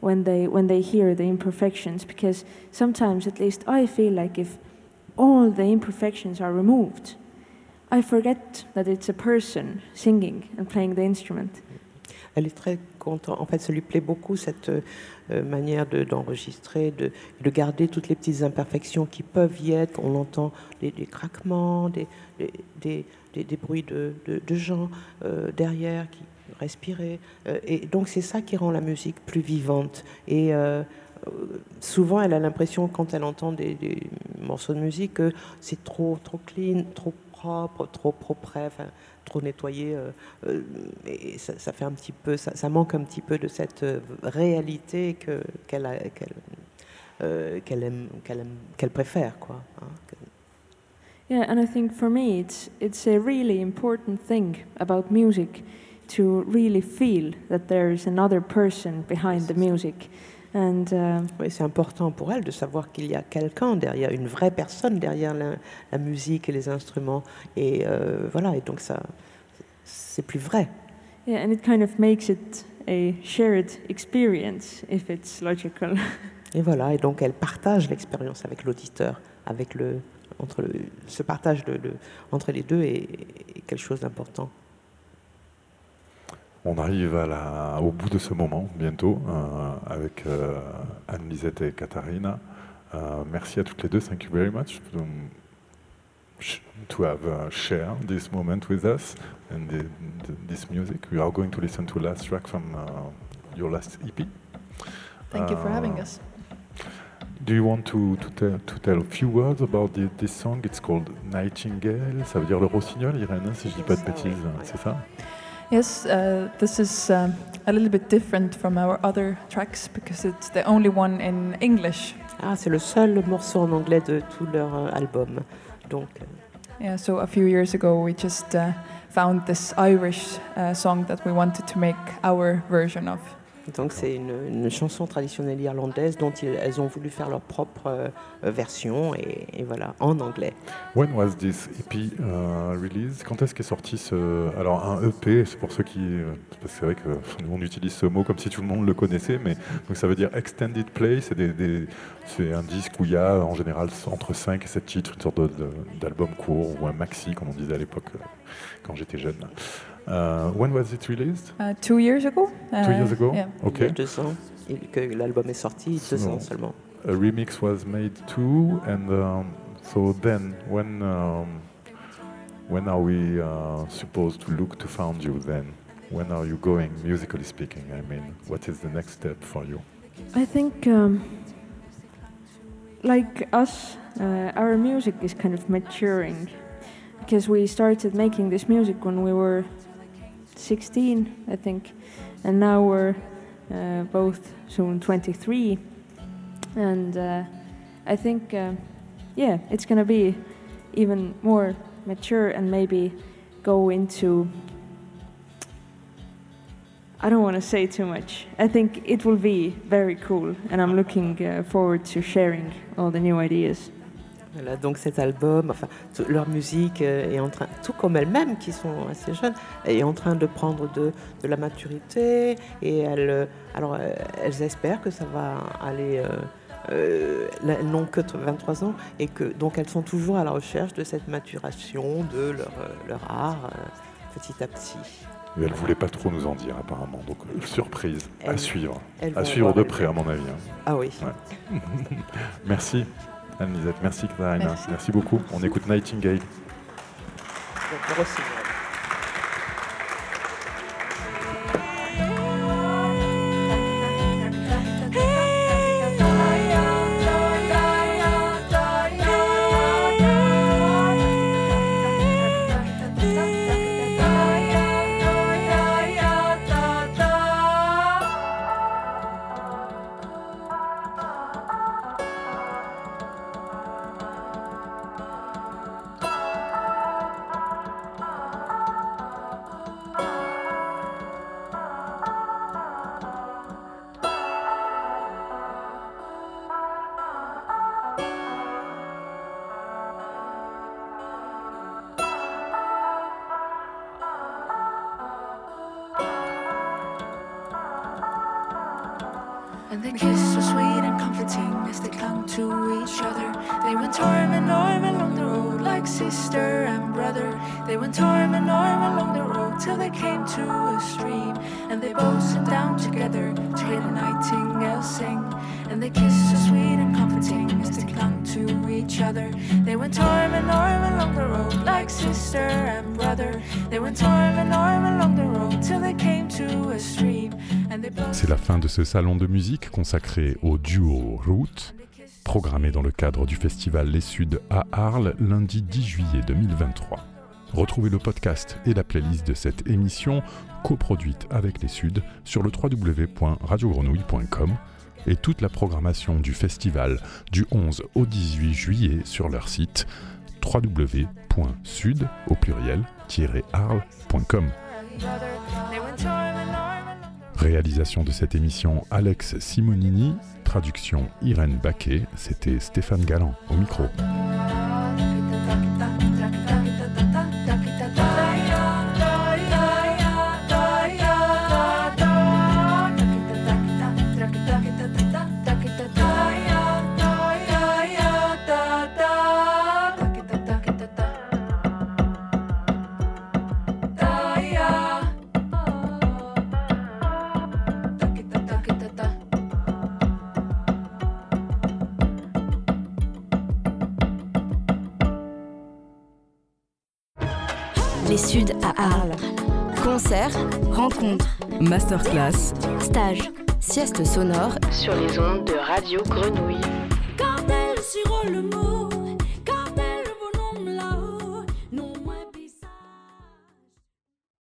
[0.00, 2.04] when they when they hear the imperfections.
[2.04, 4.58] Because sometimes, at least, I feel like if
[5.16, 7.14] all the imperfections are removed,
[7.92, 11.60] I forget that it's a person singing and playing the instrument.
[12.36, 13.40] Elle est très contente.
[13.40, 14.70] En fait, ça lui plaît beaucoup cette
[15.30, 20.00] euh, manière de- d'enregistrer, de, de garder toutes les petites imperfections qui peuvent y être.
[20.02, 22.06] On entend des, craquements, des,
[22.80, 23.04] des,
[23.34, 24.90] des- bruits de, de- de gens
[25.24, 26.22] euh, derrière qui
[26.58, 27.18] respiraient.
[27.46, 30.04] Euh, et donc, c'est ça qui rend la musique plus vivante.
[30.28, 30.52] Et
[31.80, 33.76] souvent, elle a l'impression, quand elle entend des,
[34.40, 38.58] morceaux de musique, que c'est trop, trop clean, trop propre, trop propre,
[39.24, 39.94] trop nettoyé.
[39.94, 40.10] euh,
[40.46, 40.62] euh,
[41.06, 43.82] et ça, ça fait un petit peu, ça, ça manque un petit peu de cette
[43.82, 46.34] euh, réalité que qu'elle a- qu'elle
[47.66, 49.60] qu'elle aime, qu'elle aime, qu'elle préfère, quoi.
[49.82, 50.16] hein, que-
[51.28, 55.62] Yeah, and I think for me, it's it's a really important thing about music
[56.16, 60.08] to really feel that there is another person behind the music,
[60.54, 64.26] and um, Oui, c'est important pour elle de savoir qu'il y a quelqu'un derrière, une
[64.26, 65.56] vraie personne derrière la,
[65.92, 67.22] la musique et les instruments.
[67.56, 69.02] Et euh, voilà, et donc ça,
[69.84, 70.68] c'est plus vrai.
[71.26, 75.94] yeah, and it kind of makes it a shared experience if it's logical.
[76.52, 80.00] Et voilà, et donc elle partage l'expérience avec l'auditeur, avec le,
[80.40, 80.72] entre le,
[81.06, 81.92] ce partage de, de-
[82.32, 83.06] entre les deux est,
[83.56, 84.50] est quelque chose d'important.
[86.64, 90.58] On arrive à la- au bout de ce moment bientôt euh, avec euh,
[91.08, 92.38] Anne-Lisette et Katharina.
[92.94, 94.00] Euh, merci à toutes les deux.
[94.00, 94.98] Thank you very much to,
[96.38, 99.14] sh- to have uh, shared this moment with us
[99.50, 99.84] and the,
[100.26, 101.06] the- this music.
[101.10, 104.26] We are going to listen to last track from uh, your last EP.
[105.30, 106.20] Thank you for having Uh, us.
[107.42, 110.60] Do you want to, to, tell, to tell a few words about the- this song?
[110.64, 112.22] It's called Nightingale.
[112.26, 114.36] Ça veut dire le rossignol, Irène, si je dis pas de bêtises.
[114.62, 114.98] C'est ça?
[115.70, 117.34] Yes, uh, this is um,
[117.68, 122.14] a little bit different from our other tracks because it's the only one in English.
[122.42, 125.44] Ah, c'est le seul morceau en anglais de tout leur euh, album.
[125.88, 126.24] Donc, euh,
[126.80, 128.72] Yeah, so a few years ago we just uh,
[129.10, 131.94] found this Irish uh, song that we wanted to make
[132.24, 133.20] our version of.
[133.76, 138.08] Donc c'est une, chanson traditionnelle irlandaise dont elles ont voulu faire leur propre euh,
[138.42, 140.52] version et, voilà, en anglais.
[140.94, 144.48] When was this EP uh, Quand est-ce qu'est sorti ce...
[144.56, 146.00] Alors un EP, c'est pour ceux qui...
[146.00, 146.34] euh,
[146.66, 147.08] c'est vrai que
[147.42, 149.54] nous, on utilise ce mot comme si tout le monde le connaissait, mais
[149.88, 151.86] donc ça veut dire Extended Play, c'est des,
[152.26, 155.20] c'est un disque où il y a en général entre 5 et 7 titres, une
[155.20, 155.40] sorte
[156.00, 158.18] d'album court ou un maxi comme on disait à l'époque euh,
[158.82, 159.36] quand j'étais jeune.
[160.06, 162.46] Uh, when was it released Uh, two years ago?
[162.70, 163.48] Two Uh, years ago Yeah.
[163.62, 163.92] Il y a Ok.
[163.94, 164.34] deux ans
[164.68, 166.32] il- que l'album est sorti, deux Bon.
[166.34, 166.74] ans seulement.
[167.06, 169.46] a remix was made too, and um,
[169.82, 171.60] so then when um,
[172.68, 175.72] when are we uh, supposed to look to find you then?
[176.10, 177.84] When are you going, musically speaking?
[177.92, 179.80] I mean, what is the next step for you?
[180.34, 181.20] I think, um,
[183.02, 186.48] like us, uh, our music is kind of maturing
[187.20, 189.64] because we started making this music when we were
[190.60, 191.92] 16, I think,
[192.44, 193.14] and now we're
[193.72, 195.78] uh, both soon 23.
[196.76, 197.44] And uh,
[198.06, 198.72] I think, uh,
[199.36, 200.34] yeah, it's gonna be
[200.94, 201.74] even more
[202.06, 203.12] mature and maybe
[203.62, 204.50] go into
[207.22, 208.46] I don't want to say too much.
[208.58, 213.10] I think it will be very cool, and I'm looking uh, forward to sharing all
[213.10, 213.90] the new ideas.
[214.54, 215.86] Voilà, donc cet album, enfin,
[216.28, 220.12] leur musique euh, est en train, tout comme elles-mêmes qui sont assez jeunes, est en
[220.12, 225.10] train de prendre de, de la maturité et elles, euh, alors, euh, elles espèrent que
[225.10, 226.18] ça va aller.
[226.18, 226.28] euh,
[226.90, 230.94] euh, elles n'ont que 23 ans et que donc elles sont toujours à la recherche
[230.94, 232.72] de cette maturation de leur,
[233.06, 234.96] leur art euh, petit à petit.
[235.60, 239.00] Et elle voulait pas trop nous en dire apparemment, donc surprise à suivre,
[239.36, 240.40] à suivre de près à mon avis.
[240.42, 240.56] hein.
[240.86, 241.10] Ah oui.
[242.66, 243.04] Merci
[243.60, 244.26] Anne-Lisette, merci
[244.64, 244.86] Merci.
[244.88, 245.40] merci beaucoup.
[245.52, 246.40] On écoute Nightingale.
[299.90, 303.50] And the kiss was sweet and comforting as they clung to each other.
[303.82, 307.60] They went arm in arm along the road like sister and brother.
[307.88, 311.56] They went arm in arm along the road till they came to a stream.
[311.90, 315.42] And they both sat down together to hear the nightingale sing.
[315.90, 319.50] And the kiss was sweet and comforting as they clung to each other.
[319.84, 323.60] They went arm in arm along the road like sister and brother.
[323.90, 327.52] They went arm in arm along the road till they came to a stream.
[328.00, 331.94] They C'est la fin de ce salon de musique consacré au duo Route,
[332.44, 337.18] programmé dans le cadre du festival Les Suds à Arles lundi 10 juillet 2023.
[337.72, 340.42] Retrouvez le podcast et la playlist de cette émission
[340.82, 344.76] coproduite avec Les Suds sur le www.radiogrenouille.com
[345.26, 347.20] et toute la programmation du festival
[347.52, 350.08] du 11 au 18 juillet sur leur site
[350.64, 354.66] www.sud au pluriel-arles.com.
[357.56, 364.04] Réalisation de cette émission Alex Simonini, traduction Irène Baquet, c'était Stéphane Galland au micro.
[401.90, 402.72] Masterclass.
[403.00, 406.80] stages, siestes sonores sur les ondes de Radio Grenouille.
[408.44, 409.09] Le mot